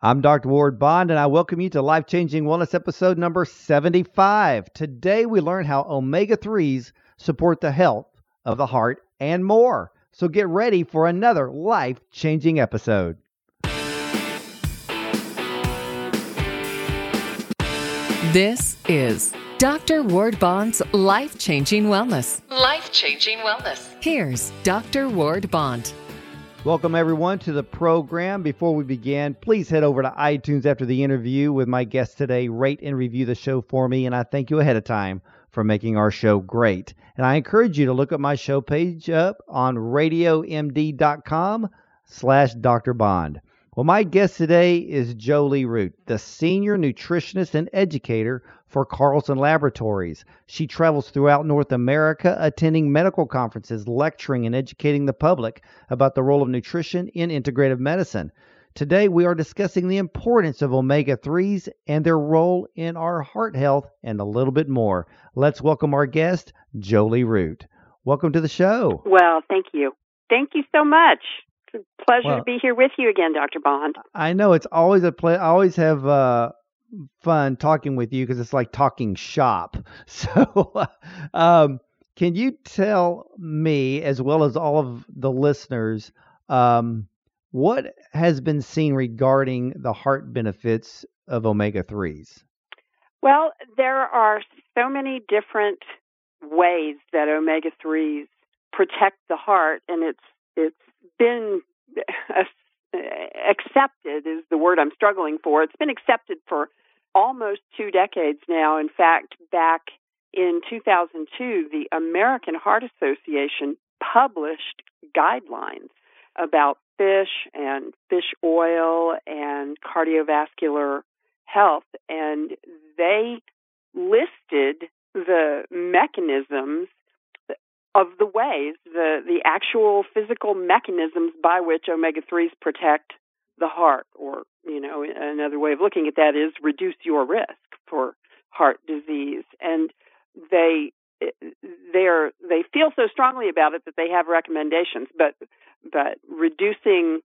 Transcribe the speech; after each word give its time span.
I'm 0.00 0.20
Dr. 0.20 0.48
Ward 0.48 0.78
Bond, 0.78 1.10
and 1.10 1.18
I 1.18 1.26
welcome 1.26 1.60
you 1.60 1.68
to 1.70 1.82
Life 1.82 2.06
Changing 2.06 2.44
Wellness 2.44 2.72
episode 2.72 3.18
number 3.18 3.44
75. 3.44 4.72
Today, 4.72 5.26
we 5.26 5.40
learn 5.40 5.64
how 5.64 5.84
omega 5.88 6.36
3s 6.36 6.92
support 7.16 7.60
the 7.60 7.72
health 7.72 8.06
of 8.44 8.58
the 8.58 8.66
heart 8.66 9.02
and 9.18 9.44
more. 9.44 9.90
So, 10.12 10.28
get 10.28 10.46
ready 10.46 10.84
for 10.84 11.08
another 11.08 11.50
life 11.50 11.98
changing 12.12 12.60
episode. 12.60 13.16
This 18.32 18.76
is 18.88 19.32
Dr. 19.58 20.04
Ward 20.04 20.38
Bond's 20.38 20.80
Life 20.92 21.38
Changing 21.38 21.86
Wellness. 21.86 22.40
Life 22.50 22.92
Changing 22.92 23.38
Wellness. 23.38 23.88
Here's 24.00 24.52
Dr. 24.62 25.08
Ward 25.08 25.50
Bond. 25.50 25.92
Welcome, 26.68 26.94
everyone, 26.94 27.38
to 27.40 27.52
the 27.52 27.62
program. 27.62 28.42
Before 28.42 28.74
we 28.74 28.84
begin, 28.84 29.32
please 29.32 29.70
head 29.70 29.84
over 29.84 30.02
to 30.02 30.10
iTunes 30.10 30.66
after 30.66 30.84
the 30.84 31.02
interview 31.02 31.50
with 31.50 31.66
my 31.66 31.84
guest 31.84 32.18
today. 32.18 32.48
Rate 32.48 32.80
and 32.82 32.94
review 32.94 33.24
the 33.24 33.34
show 33.34 33.62
for 33.62 33.88
me, 33.88 34.04
and 34.04 34.14
I 34.14 34.22
thank 34.22 34.50
you 34.50 34.60
ahead 34.60 34.76
of 34.76 34.84
time 34.84 35.22
for 35.50 35.64
making 35.64 35.96
our 35.96 36.10
show 36.10 36.40
great. 36.40 36.92
And 37.16 37.24
I 37.24 37.36
encourage 37.36 37.78
you 37.78 37.86
to 37.86 37.94
look 37.94 38.12
at 38.12 38.20
my 38.20 38.34
show 38.34 38.60
page 38.60 39.08
up 39.08 39.38
on 39.48 39.76
radiomd.com 39.76 41.70
slash 42.04 42.52
Dr. 42.52 42.92
Bond. 42.92 43.40
Well, 43.78 43.84
my 43.84 44.02
guest 44.02 44.36
today 44.36 44.78
is 44.78 45.14
Jolie 45.14 45.64
Root, 45.64 45.94
the 46.06 46.18
senior 46.18 46.76
nutritionist 46.76 47.54
and 47.54 47.70
educator 47.72 48.42
for 48.66 48.84
Carlson 48.84 49.38
Laboratories. 49.38 50.24
She 50.46 50.66
travels 50.66 51.10
throughout 51.10 51.46
North 51.46 51.70
America, 51.70 52.36
attending 52.40 52.90
medical 52.90 53.24
conferences, 53.24 53.86
lecturing, 53.86 54.46
and 54.46 54.56
educating 54.56 55.06
the 55.06 55.12
public 55.12 55.62
about 55.90 56.16
the 56.16 56.24
role 56.24 56.42
of 56.42 56.48
nutrition 56.48 57.06
in 57.10 57.30
integrative 57.30 57.78
medicine. 57.78 58.32
Today, 58.74 59.06
we 59.06 59.26
are 59.26 59.34
discussing 59.36 59.86
the 59.86 59.98
importance 59.98 60.60
of 60.60 60.74
omega 60.74 61.16
3s 61.16 61.68
and 61.86 62.04
their 62.04 62.18
role 62.18 62.66
in 62.74 62.96
our 62.96 63.22
heart 63.22 63.54
health 63.54 63.88
and 64.02 64.18
a 64.18 64.24
little 64.24 64.50
bit 64.50 64.68
more. 64.68 65.06
Let's 65.36 65.62
welcome 65.62 65.94
our 65.94 66.06
guest, 66.06 66.52
Jolie 66.80 67.22
Root. 67.22 67.64
Welcome 68.04 68.32
to 68.32 68.40
the 68.40 68.48
show. 68.48 69.04
Well, 69.06 69.42
thank 69.48 69.66
you. 69.72 69.92
Thank 70.28 70.50
you 70.54 70.64
so 70.74 70.84
much. 70.84 71.20
It's 71.72 71.84
a 71.98 72.04
pleasure 72.04 72.28
Well- 72.28 72.38
to 72.38 72.44
be 72.44 72.58
here 72.60 72.74
with 72.74 72.92
you 72.98 73.10
again, 73.10 73.32
Dr. 73.32 73.60
Bond. 73.60 73.96
I 74.14 74.32
know 74.32 74.52
it's 74.52 74.66
always 74.66 75.04
a 75.04 75.12
play. 75.12 75.34
I 75.36 75.46
always 75.46 75.76
have 75.76 76.06
uh, 76.06 76.52
fun 77.20 77.56
talking 77.56 77.96
with 77.96 78.12
you 78.12 78.24
because 78.26 78.40
it's 78.40 78.52
like 78.52 78.72
talking 78.72 79.14
shop. 79.14 79.76
So, 80.06 80.86
um, 81.34 81.80
can 82.16 82.34
you 82.34 82.52
tell 82.64 83.30
me, 83.38 84.02
as 84.02 84.20
well 84.20 84.42
as 84.44 84.56
all 84.56 84.78
of 84.78 85.04
the 85.08 85.30
listeners, 85.30 86.10
um, 86.48 87.06
what 87.52 87.94
has 88.12 88.40
been 88.40 88.60
seen 88.62 88.94
regarding 88.94 89.74
the 89.76 89.92
heart 89.92 90.32
benefits 90.32 91.04
of 91.28 91.46
omega 91.46 91.82
threes? 91.82 92.44
Well, 93.22 93.52
there 93.76 94.00
are 94.00 94.42
so 94.76 94.88
many 94.88 95.20
different 95.28 95.78
ways 96.42 96.96
that 97.12 97.28
omega 97.28 97.70
3s 97.84 98.26
protect 98.72 99.18
the 99.28 99.36
heart, 99.36 99.82
and 99.88 100.02
it's 100.02 100.18
it's 100.56 100.76
been 101.18 101.62
accepted 102.94 104.26
is 104.26 104.44
the 104.50 104.58
word 104.58 104.78
I'm 104.78 104.92
struggling 104.94 105.38
for. 105.42 105.62
It's 105.62 105.76
been 105.78 105.90
accepted 105.90 106.38
for 106.48 106.68
almost 107.14 107.60
two 107.76 107.90
decades 107.90 108.40
now. 108.48 108.78
In 108.78 108.88
fact, 108.88 109.34
back 109.50 109.82
in 110.32 110.60
2002, 110.68 111.68
the 111.70 111.88
American 111.96 112.54
Heart 112.54 112.84
Association 112.84 113.76
published 114.00 114.82
guidelines 115.16 115.88
about 116.36 116.78
fish 116.96 117.48
and 117.54 117.94
fish 118.10 118.32
oil 118.44 119.16
and 119.26 119.76
cardiovascular 119.80 121.02
health, 121.44 121.84
and 122.08 122.52
they 122.96 123.40
listed 123.94 124.88
the 125.14 125.64
mechanisms 125.70 126.88
of 127.94 128.06
the 128.18 128.26
ways, 128.26 128.74
the, 128.84 129.20
the 129.26 129.40
actual 129.44 130.04
physical 130.14 130.54
mechanisms 130.54 131.32
by 131.42 131.60
which 131.60 131.86
omega 131.88 132.20
3s 132.20 132.50
protect 132.60 133.12
the 133.58 133.68
heart, 133.68 134.06
or, 134.14 134.42
you 134.64 134.80
know, 134.80 135.04
another 135.04 135.58
way 135.58 135.72
of 135.72 135.80
looking 135.80 136.06
at 136.06 136.16
that 136.16 136.36
is 136.36 136.52
reduce 136.62 136.94
your 137.02 137.26
risk 137.26 137.48
for 137.88 138.14
heart 138.50 138.78
disease. 138.86 139.44
And 139.60 139.90
they, 140.50 140.92
they're, 141.92 142.30
they 142.48 142.62
feel 142.72 142.90
so 142.94 143.08
strongly 143.10 143.48
about 143.48 143.74
it 143.74 143.84
that 143.86 143.94
they 143.96 144.10
have 144.10 144.28
recommendations, 144.28 145.08
but, 145.16 145.34
but 145.90 146.18
reducing 146.30 147.20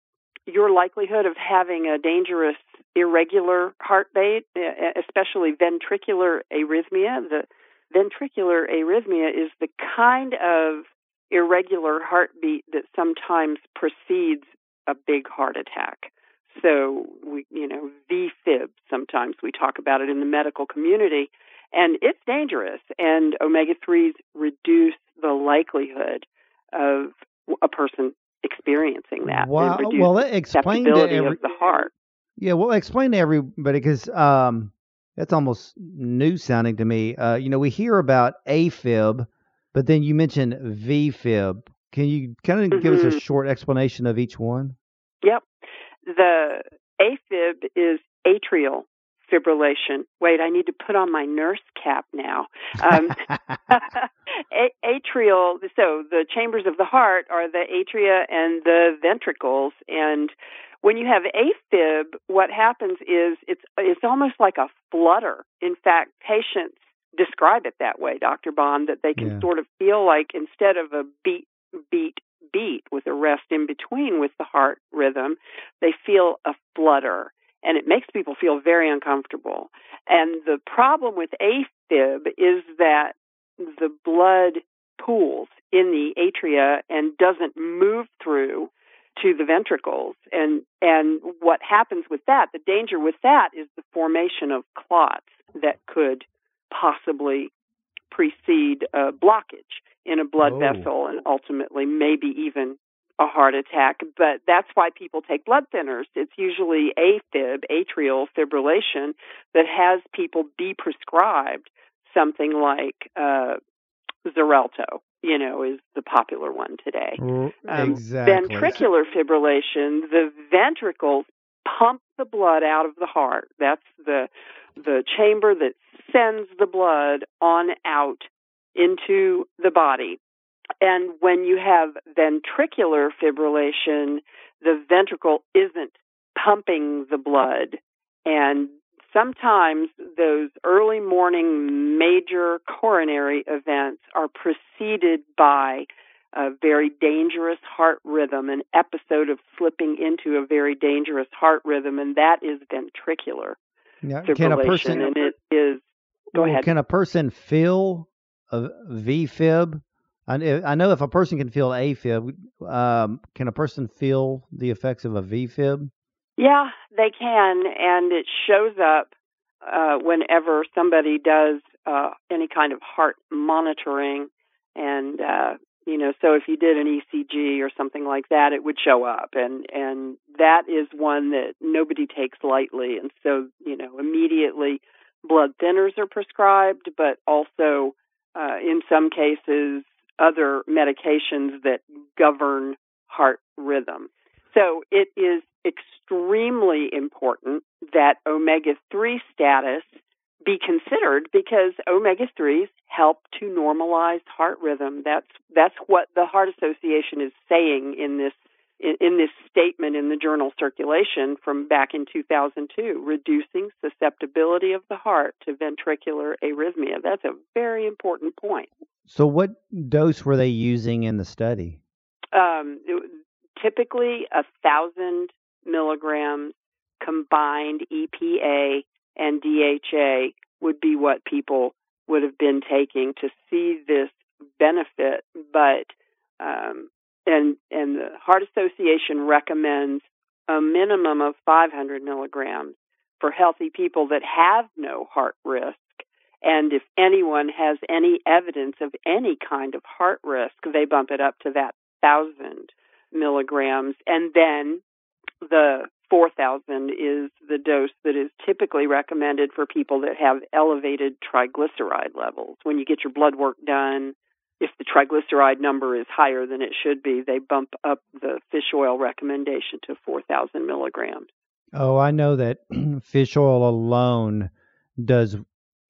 your 0.46 0.72
likelihood 0.72 1.26
of 1.26 1.36
having 1.38 1.88
a 1.88 1.98
dangerous 1.98 2.58
irregular 2.96 3.74
heartbeat, 3.80 4.46
especially 4.98 5.52
ventricular 5.54 6.42
arrhythmia, 6.52 7.30
the 7.30 7.44
ventricular 7.94 8.66
arrhythmia 8.70 9.30
is 9.30 9.52
the 9.60 9.68
kind 9.96 10.34
of 10.34 10.86
irregular 11.32 12.00
heartbeat 12.02 12.66
that 12.72 12.84
sometimes 12.96 13.60
precedes 13.76 14.44
a 14.88 14.94
big 15.08 15.28
heart 15.28 15.58
attack. 15.58 16.12
So 16.62 17.08
we, 17.26 17.46
you 17.50 17.68
know, 17.68 17.90
VFib. 18.12 18.70
Sometimes 18.90 19.36
we 19.42 19.52
talk 19.52 19.80
about 19.80 20.02
it 20.02 20.10
in 20.10 20.20
the 20.20 20.26
medical 20.26 20.66
community, 20.66 21.30
and 21.72 21.98
it's 22.02 22.20
dangerous. 22.28 22.82
And 23.00 23.36
omega 23.42 23.74
threes 23.84 24.14
reduce 24.36 24.94
the 25.22 25.32
likelihood 25.32 26.26
of 26.72 27.12
a 27.62 27.68
person 27.68 28.14
experiencing 28.44 29.26
that. 29.28 29.48
Wow. 29.48 29.80
Well, 29.94 30.18
explain 30.20 30.86
to 30.86 30.92
every, 30.92 31.18
of 31.26 31.42
the 31.42 31.50
heart. 31.60 31.94
Yeah, 32.38 32.54
well, 32.54 32.72
explain 32.72 33.12
to 33.12 33.18
everybody 33.18 33.80
because 33.80 34.10
um, 34.10 34.72
that's 35.16 35.34
almost 35.34 35.74
new 35.78 36.38
sounding 36.38 36.78
to 36.78 36.86
me. 36.86 37.16
Uh, 37.16 37.36
you 37.36 37.50
know, 37.50 37.60
we 37.60 37.70
hear 37.70 37.98
about 38.00 38.36
AFib, 38.48 39.28
but 39.74 39.86
then 39.88 40.04
you 40.04 40.16
mentioned 40.16 40.54
VFib. 40.54 41.62
Can 41.92 42.06
you 42.06 42.36
kind 42.44 42.74
of 42.74 42.82
give 42.82 42.94
us 42.94 43.04
a 43.04 43.16
Mhm. 43.16 43.22
short 43.22 43.48
explanation 43.48 44.06
of 44.08 44.18
each 44.18 44.40
one? 44.40 44.76
Yep. 45.24 45.44
The 46.06 46.62
AFib 47.02 47.66
is 47.76 48.00
atrial 48.26 48.84
fibrillation. 49.32 50.06
Wait, 50.20 50.40
I 50.42 50.50
need 50.50 50.66
to 50.68 50.74
put 50.74 50.96
on 50.96 51.12
my 51.12 51.26
nurse 51.26 51.62
cap 51.82 52.06
now. 52.14 52.48
Um, 52.82 53.10
a- 54.52 54.74
atrial, 54.86 55.60
so 55.76 56.04
the 56.10 56.26
chambers 56.34 56.66
of 56.66 56.78
the 56.78 56.86
heart 56.86 57.26
are 57.30 57.50
the 57.50 57.64
atria 57.72 58.26
and 58.30 58.64
the 58.64 58.98
ventricles. 59.02 59.74
And 59.88 60.30
when 60.82 60.98
you 60.98 61.06
have 61.08 61.24
AFib, 61.24 62.16
what 62.28 62.50
happens 62.52 62.98
is 63.02 63.38
it's, 63.48 63.62
it's 63.78 64.02
almost 64.04 64.36
like 64.40 64.58
a 64.58 64.68
flutter. 64.92 65.46
In 65.62 65.76
fact, 65.76 66.12
patients 66.26 66.78
describe 67.18 67.66
it 67.66 67.76
that 67.80 68.00
way, 68.00 68.18
Dr. 68.18 68.52
Bond, 68.52 68.90
that 68.90 69.00
they 69.04 69.14
can 69.14 69.28
Yeah. 69.30 69.40
sort 69.40 69.60
of 69.60 69.68
feel 69.80 70.04
like 70.06 70.32
instead 70.34 70.78
of 70.78 70.94
a 70.94 71.06
beat, 71.24 71.48
beat, 71.92 72.20
beat 72.52 72.84
with 72.92 73.08
a 73.08 73.14
rest 73.14 73.44
in 73.50 73.66
between 73.66 74.20
with 74.20 74.32
the 74.38 74.44
heart 74.44 74.80
rhythm, 74.92 75.38
they 75.82 75.94
feel 76.06 76.40
a 76.46 76.54
flutter. 76.76 77.32
And 77.64 77.78
it 77.78 77.88
makes 77.88 78.08
people 78.12 78.36
feel 78.36 78.60
very 78.60 78.90
uncomfortable. 78.90 79.70
And 80.08 80.36
the 80.46 80.60
problem 80.66 81.16
with 81.16 81.30
AFib 81.42 82.28
is 82.38 82.64
that 82.78 83.14
the 83.80 83.90
blood 84.06 84.62
pools 85.04 85.48
in 85.72 85.92
the 85.92 86.14
atria 86.22 86.82
and 86.90 87.18
doesn't 87.18 87.58
move 87.58 88.08
through 88.24 88.70
to 89.22 89.34
the 89.36 89.46
ventricles. 89.46 90.16
And 90.32 90.64
and 90.82 91.22
what 91.40 91.60
happens 91.68 92.06
with 92.10 92.22
that, 92.28 92.48
the 92.54 92.60
danger 92.66 93.00
with 93.00 93.16
that 93.24 93.50
is 93.58 93.68
the 93.76 93.84
formation 93.94 94.52
of 94.52 94.64
clots 94.76 95.26
that 95.62 95.80
could 95.88 96.24
possibly 96.72 97.50
precede 98.12 98.86
a 98.94 99.12
blockage 99.12 99.82
in 100.06 100.20
a 100.20 100.26
blood 100.26 100.54
Oh. 100.54 100.60
vessel 100.60 101.08
and 101.08 101.22
ultimately 101.26 101.86
maybe 101.86 102.28
even 102.28 102.78
a 103.20 103.28
heart 103.28 103.54
attack. 103.54 104.02
But 104.18 104.42
that's 104.48 104.68
why 104.74 104.90
people 104.90 105.22
take 105.22 105.46
blood 105.46 105.66
thinners. 105.74 106.06
It's 106.16 106.32
usually 106.36 106.94
AFib, 106.98 107.64
atrial 107.72 108.28
fibrillation, 108.36 109.14
that 109.54 109.66
has 109.68 110.02
people 110.14 110.46
be 110.58 110.74
prescribed 110.78 111.70
something 112.14 112.54
like 112.54 113.12
uh, 113.16 113.56
Xarelto. 114.28 115.02
You 115.22 115.38
know, 115.38 115.64
is 115.64 115.80
the 115.96 116.02
popular 116.02 116.52
one 116.52 116.76
today. 116.84 117.16
Um, 117.70 117.92
exactly. 117.92 118.58
Ventricular 118.58 119.04
fibrillation, 119.16 120.02
the 120.12 120.34
ventricles 120.52 121.26
pump 121.66 122.02
the 122.18 122.26
blood 122.26 122.62
out 122.62 122.86
of 122.86 122.96
the 123.00 123.06
heart. 123.06 123.50
That's 123.58 123.82
the 124.06 124.28
the 124.76 125.04
chamber 125.18 125.54
that 125.56 125.74
sends 126.12 126.50
the 126.60 126.66
blood 126.66 127.26
on 127.42 127.70
out 127.86 128.24
into 128.76 129.48
the 129.62 129.72
body. 129.72 130.20
And 130.82 131.12
when 131.20 131.44
you 131.46 131.58
have 131.58 131.90
ventricular 132.18 133.10
fibrillation, 133.22 134.20
the 134.62 134.84
ventricle 134.88 135.44
isn't 135.54 135.94
pumping 136.42 137.06
the 137.10 137.18
blood. 137.18 137.78
And 138.26 138.70
sometimes 139.14 139.90
those 140.18 140.50
early 140.64 141.00
morning 141.00 141.98
major 141.98 142.60
coronary 142.68 143.44
events 143.48 144.02
are 144.16 144.28
preceded 144.28 145.22
by 145.38 145.86
a 146.36 146.50
very 146.62 146.90
dangerous 146.90 147.60
heart 147.64 148.00
rhythm, 148.04 148.50
an 148.50 148.64
episode 148.74 149.30
of 149.30 149.38
slipping 149.58 149.98
into 150.00 150.38
a 150.38 150.46
very 150.46 150.76
dangerous 150.76 151.28
heart 151.32 151.62
rhythm, 151.64 152.00
and 152.00 152.16
that 152.16 152.40
is 152.42 152.60
ventricular 152.72 153.54
Yeah. 154.02 154.22
fibrillation. 154.22 154.36
Can 154.36 154.52
a 154.52 154.58
person 154.58 155.02
and 155.02 155.18
it 155.18 155.36
is. 155.52 155.82
Go 156.36 156.42
well, 156.42 156.50
ahead. 156.50 156.64
Can 156.64 156.78
a 156.78 156.84
person 156.84 157.30
feel 157.30 158.10
a 158.52 158.70
VFib? 158.90 159.82
I, 160.28 160.36
I 160.64 160.76
know 160.76 160.92
if 160.92 161.02
a 161.02 161.08
person 161.08 161.38
can 161.38 161.50
feel 161.50 161.70
AFib, 161.70 162.34
um, 162.68 163.20
can 163.36 163.48
a 163.48 163.52
person 163.52 163.88
feel 163.88 164.48
the 164.52 164.72
effects 164.72 165.06
of 165.06 165.16
a 165.16 165.22
VFib? 165.22 165.90
Yeah, 166.38 166.70
they 166.96 167.12
can, 167.12 167.64
and 167.68 168.12
it 168.12 168.26
shows 168.48 168.76
up 168.82 169.14
uh, 169.66 169.98
whenever 170.02 170.66
somebody 170.74 171.20
does 171.20 171.62
uh, 171.86 172.12
any 172.32 172.48
kind 172.48 172.74
of 172.74 172.80
heart 172.82 173.16
monitoring, 173.32 174.30
and 174.76 175.22
uh, 175.22 175.54
you 175.86 175.98
know, 175.98 176.14
so 176.22 176.34
if 176.34 176.44
you 176.48 176.58
did 176.58 176.78
an 176.78 177.02
ECG 177.02 177.60
or 177.60 177.70
something 177.78 178.06
like 178.06 178.30
that, 178.30 178.52
it 178.54 178.64
would 178.64 178.78
show 178.84 179.04
up, 179.04 179.32
and 179.34 179.66
and 179.72 180.18
that 180.38 180.64
is 180.68 180.88
one 180.94 181.32
that 181.32 181.54
nobody 181.62 182.08
takes 182.08 182.40
lightly, 182.44 182.98
and 182.98 183.12
so 183.22 183.48
you 183.66 183.78
know, 183.78 184.00
immediately 184.00 184.82
blood 185.24 185.52
thinners 185.62 185.98
are 185.98 186.08
prescribed, 186.08 186.90
but 186.98 187.20
also 187.28 187.96
uh, 188.36 188.58
in 188.60 188.82
some 188.90 189.10
cases 189.10 189.84
other 190.20 190.64
medications 190.70 191.62
that 191.64 191.80
govern 192.18 192.76
heart 193.08 193.40
rhythm. 193.58 194.10
So 194.54 194.84
it 194.92 195.10
is 195.18 195.44
extremely 195.66 196.90
important 196.92 197.64
that 197.94 198.16
omega 198.28 198.76
3 198.92 199.22
status 199.34 199.84
be 200.46 200.58
considered 200.64 201.30
because 201.32 201.74
omega 201.88 202.28
3s 202.38 202.68
help 202.88 203.20
to 203.40 203.46
normalize 203.46 204.22
heart 204.28 204.58
rhythm. 204.62 205.02
That's 205.06 205.28
that's 205.56 205.76
what 205.88 206.10
the 206.16 206.26
Heart 206.26 206.50
Association 206.50 207.22
is 207.22 207.32
saying 207.50 207.96
in 207.98 208.18
this 208.18 208.34
in, 208.80 208.96
in 209.00 209.18
this 209.18 209.30
statement 209.50 209.96
in 209.96 210.10
the 210.10 210.18
journal 210.18 210.52
Circulation 210.60 211.38
from 211.44 211.68
back 211.68 211.90
in 211.94 212.06
2002, 212.12 213.04
reducing 213.06 213.70
susceptibility 213.82 214.74
of 214.74 214.82
the 214.90 214.98
heart 214.98 215.36
to 215.46 215.54
ventricular 215.54 216.34
arrhythmia. 216.44 217.02
That's 217.02 217.24
a 217.24 217.32
very 217.54 217.88
important 217.88 218.36
point. 218.36 218.70
So, 219.06 219.26
what 219.26 219.52
dose 219.90 220.26
were 220.26 220.38
they 220.38 220.48
using 220.48 221.04
in 221.04 221.18
the 221.18 221.26
study? 221.26 221.80
Um, 222.32 222.80
it- 222.86 223.12
typically, 223.62 224.28
a 224.32 224.44
thousand 224.62 225.30
milligrams 225.66 226.54
combined 227.04 227.82
EPA 227.92 228.84
and 229.16 229.42
DHA 229.42 230.28
would 230.62 230.80
be 230.80 230.96
what 230.96 231.26
people 231.26 231.74
would 232.08 232.24
have 232.24 232.38
been 232.38 232.62
taking 232.62 233.14
to 233.22 233.30
see 233.50 233.82
this 233.88 234.10
benefit. 234.60 235.24
But 235.52 235.86
um, 236.40 236.90
and 237.26 237.58
and 237.72 237.96
the 237.96 238.10
Heart 238.22 238.44
Association 238.44 239.28
recommends 239.28 240.04
a 240.48 240.60
minimum 240.60 241.22
of 241.22 241.36
500 241.46 242.04
milligrams 242.04 242.76
for 243.20 243.32
healthy 243.32 243.70
people 243.74 244.10
that 244.10 244.22
have 244.24 244.66
no 244.76 245.08
heart 245.10 245.36
risk. 245.46 245.78
And 246.42 246.74
if 246.74 246.82
anyone 246.98 247.48
has 247.48 247.78
any 247.90 248.20
evidence 248.28 248.76
of 248.82 248.94
any 249.06 249.38
kind 249.38 249.76
of 249.76 249.82
heart 249.86 250.20
risk, 250.24 250.56
they 250.74 250.84
bump 250.84 251.10
it 251.12 251.22
up 251.22 251.40
to 251.40 251.52
that 251.52 251.76
thousand 252.02 252.70
milligrams. 253.14 253.96
And 254.06 254.34
then 254.34 254.82
the 255.50 255.88
4,000 256.10 256.90
is 256.92 257.32
the 257.48 257.58
dose 257.58 257.90
that 258.04 258.16
is 258.16 258.30
typically 258.46 258.88
recommended 258.88 259.52
for 259.54 259.66
people 259.66 260.02
that 260.02 260.16
have 260.20 260.38
elevated 260.54 261.14
triglyceride 261.22 262.16
levels. 262.16 262.58
When 262.64 262.78
you 262.78 262.86
get 262.86 263.04
your 263.04 263.14
blood 263.14 263.36
work 263.36 263.58
done, 263.66 264.14
if 264.60 264.70
the 264.78 264.86
triglyceride 264.86 265.60
number 265.60 266.00
is 266.00 266.06
higher 266.10 266.46
than 266.46 266.62
it 266.62 266.74
should 266.84 267.02
be, 267.02 267.22
they 267.26 267.40
bump 267.40 267.70
up 267.84 268.00
the 268.14 268.40
fish 268.52 268.74
oil 268.74 268.98
recommendation 268.98 269.80
to 269.88 269.96
4,000 270.06 270.66
milligrams. 270.66 271.28
Oh, 271.74 271.98
I 271.98 272.12
know 272.12 272.36
that 272.36 272.60
fish 273.04 273.36
oil 273.36 273.68
alone 273.68 274.52
does 275.04 275.36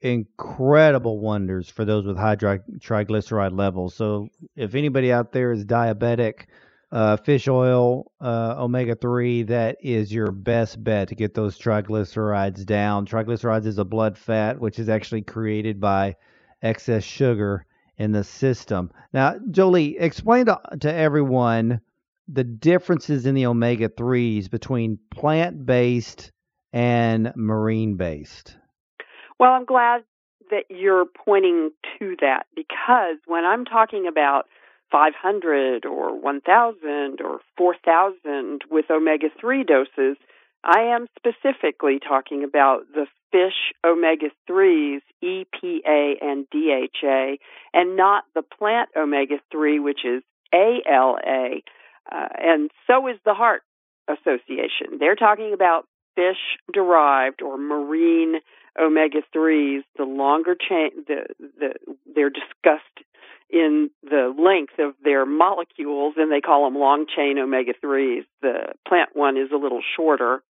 incredible 0.02 1.20
wonders 1.20 1.70
for 1.70 1.86
those 1.86 2.06
with 2.06 2.18
high 2.18 2.36
tri- 2.36 2.60
triglyceride 2.80 3.58
levels. 3.58 3.96
So, 3.96 4.30
if 4.56 4.76
anybody 4.76 5.12
out 5.12 5.32
there 5.32 5.52
is 5.52 5.66
diabetic, 5.66 6.46
uh, 6.94 7.18
fish 7.18 7.48
oil, 7.48 8.12
uh, 8.22 8.54
omega 8.60 8.96
3, 8.96 9.44
that 9.44 9.78
is 9.82 10.14
your 10.14 10.32
best 10.32 10.82
bet 10.84 11.08
to 11.08 11.16
get 11.16 11.34
those 11.34 11.58
triglycerides 11.58 12.64
down. 12.66 13.08
Triglycerides 13.08 13.66
is 13.66 13.80
a 13.80 13.84
blood 13.84 14.16
fat, 14.16 14.60
which 14.60 14.78
is 14.78 14.90
actually 14.90 15.24
created 15.24 15.82
by 15.82 16.16
excess 16.62 17.04
sugar 17.04 17.66
in 17.98 18.12
the 18.12 18.24
system. 18.24 18.92
Now, 19.12 19.40
Jolie, 19.50 19.98
explain 19.98 20.46
to, 20.46 20.62
to 20.82 20.94
everyone 20.94 21.82
the 22.28 22.44
differences 22.44 23.26
in 23.26 23.34
the 23.34 23.48
omega 23.48 23.90
3s 23.90 24.50
between 24.52 25.00
plant 25.10 25.66
based 25.66 26.32
and 26.72 27.34
marine 27.36 27.98
based. 27.98 28.56
Well, 29.40 29.52
I'm 29.52 29.66
glad 29.66 30.04
that 30.52 30.66
you're 30.70 31.06
pointing 31.06 31.72
to 31.98 32.16
that 32.22 32.46
because 32.56 33.18
when 33.26 33.46
I'm 33.46 33.66
talking 33.66 34.06
about 34.08 34.46
500 34.94 35.88
or 35.88 36.22
1000 36.22 37.20
or 37.20 37.40
4000 37.58 38.62
with 38.70 38.86
omega 38.92 39.28
3 39.42 39.64
doses, 39.64 40.18
I 40.64 40.96
am 40.96 41.08
specifically 41.18 42.00
talking 42.00 42.44
about 42.44 42.84
the 42.94 43.08
fish 43.32 43.74
omega 43.84 44.28
3s, 44.48 45.02
EPA 45.24 46.14
and 46.22 46.46
DHA, 46.52 47.38
and 47.74 47.98
not 47.98 48.24
the 48.36 48.44
plant 48.44 48.90
omega 48.96 49.38
3, 49.52 49.80
which 49.80 50.06
is 50.06 50.22
ALA. 50.54 51.62
Uh, 52.12 52.28
and 52.38 52.70
so 52.86 53.08
is 53.08 53.18
the 53.26 53.34
Heart 53.34 53.64
Association. 54.08 55.00
They're 55.00 55.16
talking 55.16 55.54
about 55.54 55.88
fish 56.16 56.60
derived 56.72 57.42
or 57.42 57.58
marine 57.58 58.36
omega 58.80 59.22
3s, 59.36 59.82
the 59.98 60.04
longer 60.04 60.56
chain, 60.56 60.92
the, 61.08 61.26
the, 61.40 61.74
they're 62.16 62.30
discussed 62.30 63.04
in 63.54 63.92
the 64.02 64.34
length 64.36 64.80
of 64.80 64.96
their 65.04 65.28
molecules, 65.28 66.16
and 66.18 66.32
they 66.32 66.42
call 66.42 66.66
them 66.66 66.80
long 66.80 67.06
chain 67.06 67.38
omega 67.38 67.74
3s. 67.86 68.26
The 68.42 68.74
plant 68.88 69.10
one 69.14 69.38
is 69.38 69.52
a 69.54 69.58
little 69.58 69.82
shorter, 69.96 70.42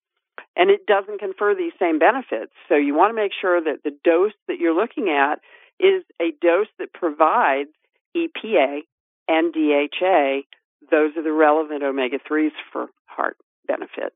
and 0.55 0.69
it 0.69 0.85
doesn't 0.85 1.19
confer 1.19 1.53
these 1.53 1.73
same 1.77 1.99
benefits. 1.99 2.53
So 2.69 2.75
you 2.75 2.95
want 2.95 3.11
to 3.11 3.21
make 3.21 3.33
sure 3.39 3.61
that 3.61 3.83
the 3.83 3.91
dose 4.05 4.31
that 4.47 4.57
you're 4.57 4.73
looking 4.73 5.09
at 5.09 5.41
is 5.81 6.03
a 6.21 6.31
dose 6.41 6.67
that 6.79 6.93
provides 6.93 7.71
EPA 8.15 8.79
and 9.27 9.53
DHA. 9.53 10.47
Those 10.89 11.11
are 11.17 11.23
the 11.23 11.33
relevant 11.33 11.83
omega 11.83 12.19
3s 12.19 12.51
for 12.71 12.87
heart 13.05 13.35
benefit. 13.67 14.13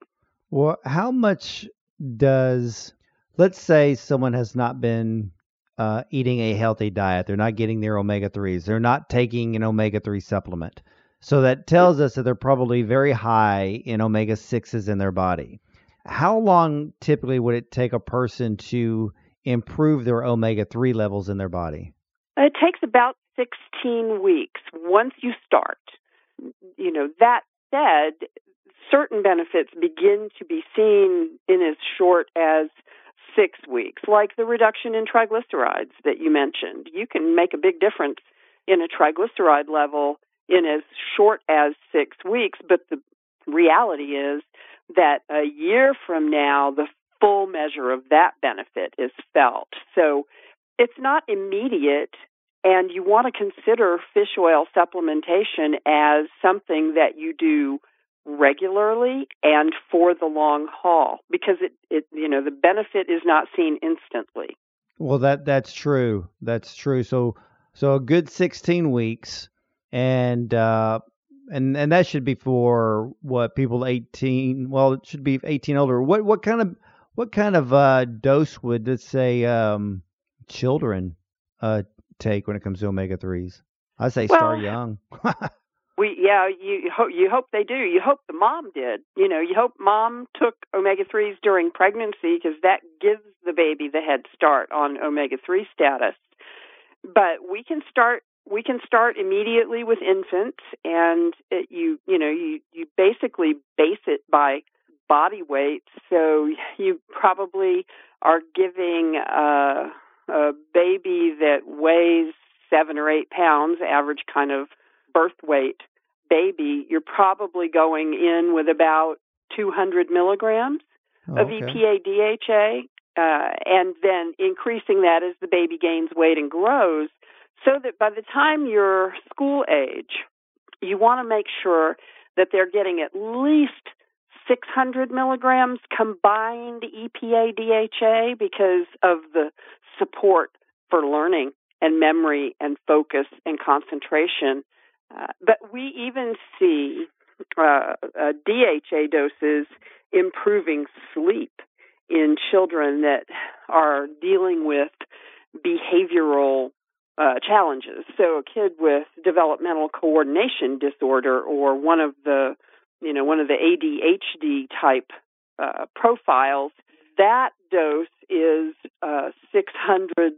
Well, 0.49 0.77
how 0.85 1.11
much 1.11 1.67
does, 2.15 2.93
let's 3.35 3.59
say 3.59 3.95
someone 3.95 4.31
has 4.31 4.55
not 4.55 4.79
been 4.79 5.31
uh, 5.77 6.03
eating 6.09 6.39
a 6.39 6.53
healthy 6.53 6.89
diet, 6.89 7.27
they're 7.27 7.35
not 7.35 7.55
getting 7.55 7.79
their 7.79 7.97
omega 7.97 8.29
3s, 8.29 8.65
they're 8.65 8.79
not 8.79 9.09
taking 9.09 9.55
an 9.55 9.63
omega 9.63 9.99
3 9.99 10.19
supplement. 10.19 10.81
So 11.19 11.41
that 11.41 11.67
tells 11.67 11.99
us 11.99 12.15
that 12.15 12.23
they're 12.23 12.35
probably 12.35 12.83
very 12.83 13.11
high 13.11 13.81
in 13.85 14.01
omega 14.01 14.33
6s 14.33 14.87
in 14.87 14.97
their 14.97 15.11
body. 15.11 15.59
How 16.05 16.37
long 16.37 16.93
typically 17.01 17.39
would 17.39 17.55
it 17.55 17.71
take 17.71 17.93
a 17.93 17.99
person 17.99 18.57
to 18.57 19.11
improve 19.43 20.05
their 20.05 20.23
omega 20.23 20.65
3 20.65 20.93
levels 20.93 21.29
in 21.29 21.37
their 21.37 21.49
body? 21.49 21.93
It 22.37 22.53
takes 22.61 22.79
about 22.83 23.17
16 23.35 24.21
weeks 24.21 24.61
once 24.73 25.13
you 25.21 25.31
start. 25.45 25.79
You 26.77 26.91
know, 26.91 27.09
that 27.19 27.41
said, 27.71 28.27
certain 28.91 29.23
benefits 29.23 29.71
begin 29.79 30.29
to 30.39 30.45
be 30.45 30.61
seen 30.75 31.39
in 31.47 31.61
as 31.61 31.75
short 31.97 32.27
as 32.35 32.67
six 33.37 33.59
weeks, 33.69 34.01
like 34.07 34.35
the 34.35 34.45
reduction 34.45 34.95
in 34.95 35.05
triglycerides 35.05 35.93
that 36.03 36.19
you 36.19 36.31
mentioned. 36.31 36.89
You 36.93 37.05
can 37.05 37.35
make 37.35 37.53
a 37.53 37.57
big 37.57 37.79
difference 37.79 38.17
in 38.67 38.81
a 38.81 38.87
triglyceride 38.87 39.69
level 39.69 40.19
in 40.49 40.65
as 40.65 40.81
short 41.15 41.41
as 41.47 41.73
six 41.91 42.17
weeks, 42.29 42.59
but 42.67 42.81
the 42.89 42.99
reality 43.45 44.15
is 44.15 44.41
that 44.95 45.19
a 45.29 45.43
year 45.43 45.93
from 46.05 46.31
now, 46.31 46.71
the 46.71 46.87
full 47.19 47.47
measure 47.47 47.91
of 47.91 48.03
that 48.09 48.31
benefit 48.41 48.93
is 48.97 49.11
felt. 49.33 49.69
So 49.95 50.25
it's 50.79 50.97
not 50.97 51.23
immediate, 51.27 52.13
and 52.63 52.91
you 52.91 53.03
want 53.03 53.27
to 53.27 53.31
consider 53.31 53.97
fish 54.13 54.37
oil 54.37 54.65
supplementation 54.75 55.75
as 55.85 56.27
something 56.41 56.93
that 56.95 57.17
you 57.17 57.33
do 57.37 57.79
regularly 58.27 59.27
and 59.41 59.73
for 59.89 60.13
the 60.13 60.25
long 60.25 60.67
haul 60.71 61.19
because 61.31 61.55
it, 61.61 61.71
it 61.89 62.05
you 62.11 62.27
know 62.27 62.43
the 62.43 62.51
benefit 62.51 63.09
is 63.09 63.21
not 63.25 63.47
seen 63.55 63.77
instantly. 63.81 64.57
Well, 64.99 65.19
that 65.19 65.45
that's 65.45 65.73
true. 65.73 66.27
That's 66.41 66.75
true. 66.75 67.03
So 67.03 67.35
so 67.73 67.95
a 67.95 67.99
good 67.99 68.29
16 68.29 68.91
weeks 68.91 69.49
and 69.91 70.53
uh 70.53 70.99
and 71.49 71.77
and 71.77 71.91
that 71.91 72.07
should 72.07 72.25
be 72.25 72.35
for 72.35 73.13
what 73.21 73.55
people 73.55 73.85
18 73.85 74.69
well 74.69 74.93
it 74.93 75.05
should 75.05 75.23
be 75.23 75.39
18 75.43 75.77
older 75.77 76.01
what 76.01 76.23
what 76.25 76.43
kind 76.43 76.61
of 76.61 76.75
what 77.15 77.31
kind 77.31 77.55
of 77.55 77.71
uh 77.71 78.03
dose 78.03 78.61
would 78.61 78.87
let's 78.87 79.05
say 79.05 79.45
um 79.45 80.01
children 80.47 81.15
uh 81.61 81.83
take 82.19 82.47
when 82.47 82.57
it 82.57 82.63
comes 82.63 82.79
to 82.79 82.87
omega 82.87 83.15
3s 83.15 83.61
i 83.97 84.09
say 84.09 84.27
start 84.27 84.59
young 84.59 84.97
We 85.97 86.15
yeah, 86.19 86.47
you 86.47 86.91
hope 86.95 87.09
you 87.11 87.29
hope 87.29 87.47
they 87.51 87.63
do. 87.63 87.75
You 87.75 87.99
hope 88.03 88.19
the 88.27 88.33
mom 88.33 88.71
did. 88.73 89.01
You 89.15 89.27
know, 89.27 89.39
you 89.39 89.55
hope 89.55 89.73
mom 89.79 90.27
took 90.39 90.55
omega 90.73 91.03
threes 91.09 91.37
during 91.41 91.71
pregnancy 91.71 92.37
because 92.37 92.57
that 92.61 92.81
gives 93.01 93.21
the 93.45 93.53
baby 93.53 93.89
the 93.91 94.01
head 94.01 94.21
start 94.33 94.71
on 94.71 94.97
omega 95.01 95.37
three 95.43 95.67
status. 95.73 96.15
But 97.03 97.49
we 97.49 97.63
can 97.63 97.81
start 97.89 98.23
we 98.49 98.63
can 98.63 98.79
start 98.85 99.17
immediately 99.17 99.83
with 99.83 99.99
infants, 100.01 100.63
and 100.83 101.33
it, 101.49 101.67
you 101.71 101.99
you 102.07 102.19
know 102.19 102.29
you 102.29 102.59
you 102.73 102.85
basically 102.95 103.55
base 103.77 104.05
it 104.05 104.21
by 104.31 104.61
body 105.09 105.41
weight. 105.41 105.83
So 106.09 106.49
you 106.77 107.01
probably 107.09 107.85
are 108.21 108.41
giving 108.55 109.15
a, 109.15 109.91
a 110.29 110.51
baby 110.73 111.33
that 111.39 111.59
weighs 111.65 112.33
seven 112.69 112.97
or 112.97 113.09
eight 113.09 113.29
pounds, 113.29 113.79
average 113.81 114.23
kind 114.31 114.51
of 114.51 114.67
birth 115.13 115.37
weight 115.43 115.81
baby, 116.29 116.85
you're 116.89 116.99
probably 116.99 117.69
going 117.69 118.13
in 118.13 118.53
with 118.53 118.67
about 118.67 119.15
200 119.55 120.09
milligrams 120.09 120.81
Oh, 121.29 121.35
of 121.41 121.47
okay. 121.47 121.59
EPA 121.61 122.03
DHA, 122.05 123.21
uh, 123.21 123.49
and 123.65 123.95
then 124.01 124.33
increasing 124.39 125.01
that 125.01 125.23
as 125.23 125.35
the 125.41 125.47
baby 125.47 125.77
gains 125.77 126.09
weight 126.15 126.37
and 126.37 126.49
grows, 126.49 127.09
so 127.65 127.71
that 127.83 127.99
by 127.99 128.09
the 128.09 128.21
time 128.33 128.65
you're 128.65 129.13
school 129.29 129.65
age, 129.69 130.23
you 130.81 130.97
want 130.97 131.21
to 131.21 131.27
make 131.27 131.47
sure 131.61 131.97
that 132.37 132.49
they're 132.51 132.69
getting 132.69 133.01
at 133.01 133.11
least 133.13 133.73
600 134.47 135.11
milligrams 135.11 135.79
combined 135.95 136.83
EPA 136.83 137.55
DHA 137.57 138.35
because 138.39 138.85
of 139.03 139.17
the 139.33 139.51
support 139.99 140.51
for 140.89 141.05
learning 141.05 141.51
and 141.81 141.99
memory 141.99 142.55
and 142.61 142.77
focus 142.87 143.25
and 143.45 143.59
concentration. 143.59 144.63
Uh, 145.15 145.27
but 145.45 145.57
we 145.71 145.93
even 146.07 146.35
see 146.59 147.05
uh, 147.57 147.93
uh, 148.19 148.33
DHA 148.45 149.07
doses 149.11 149.67
improving 150.11 150.85
sleep 151.13 151.51
in 152.09 152.35
children 152.51 153.01
that 153.01 153.25
are 153.69 154.07
dealing 154.21 154.65
with 154.65 154.91
behavioral 155.65 156.69
uh, 157.17 157.35
challenges. 157.45 158.05
So 158.17 158.39
a 158.39 158.43
kid 158.43 158.73
with 158.79 159.07
developmental 159.23 159.89
coordination 159.89 160.79
disorder 160.79 161.41
or 161.41 161.79
one 161.79 161.99
of 161.99 162.13
the, 162.23 162.55
you 163.01 163.13
know, 163.13 163.23
one 163.23 163.39
of 163.39 163.47
the 163.47 163.55
ADHD 163.55 164.67
type 164.79 165.11
uh, 165.59 165.85
profiles, 165.95 166.71
that 167.17 167.49
dose 167.71 168.07
is 168.29 168.75
uh, 169.01 169.29
600 169.51 170.33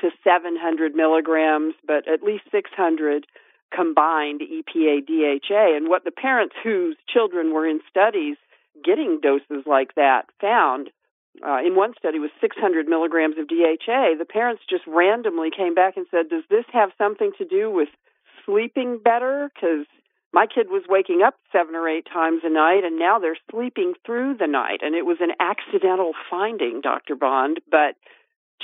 to 0.00 0.10
700 0.22 0.94
milligrams, 0.94 1.74
but 1.86 2.08
at 2.08 2.22
least 2.22 2.44
600 2.52 3.26
combined 3.74 4.40
EPA 4.40 5.06
DHA. 5.06 5.76
And 5.76 5.88
what 5.88 6.04
the 6.04 6.10
parents 6.10 6.54
whose 6.62 6.96
children 7.08 7.52
were 7.52 7.66
in 7.66 7.80
studies 7.88 8.36
getting 8.84 9.20
doses 9.22 9.64
like 9.66 9.94
that 9.94 10.26
found 10.40 10.90
uh, 11.46 11.58
in 11.64 11.76
one 11.76 11.94
study 11.98 12.18
was 12.18 12.30
600 12.40 12.88
milligrams 12.88 13.36
of 13.38 13.48
DHA. 13.48 14.18
The 14.18 14.26
parents 14.28 14.62
just 14.68 14.84
randomly 14.86 15.50
came 15.56 15.74
back 15.74 15.96
and 15.96 16.06
said, 16.10 16.28
Does 16.28 16.44
this 16.50 16.64
have 16.72 16.90
something 16.98 17.32
to 17.38 17.44
do 17.44 17.70
with 17.70 17.88
sleeping 18.44 18.98
better? 19.02 19.50
Because 19.54 19.86
my 20.32 20.46
kid 20.46 20.68
was 20.70 20.82
waking 20.88 21.22
up 21.24 21.34
seven 21.52 21.74
or 21.74 21.88
eight 21.88 22.06
times 22.12 22.42
a 22.44 22.50
night, 22.50 22.84
and 22.84 22.98
now 22.98 23.18
they're 23.18 23.38
sleeping 23.50 23.94
through 24.04 24.36
the 24.38 24.46
night. 24.46 24.80
And 24.82 24.94
it 24.94 25.06
was 25.06 25.18
an 25.20 25.32
accidental 25.40 26.12
finding, 26.28 26.80
Dr. 26.80 27.16
Bond, 27.16 27.60
but 27.70 27.96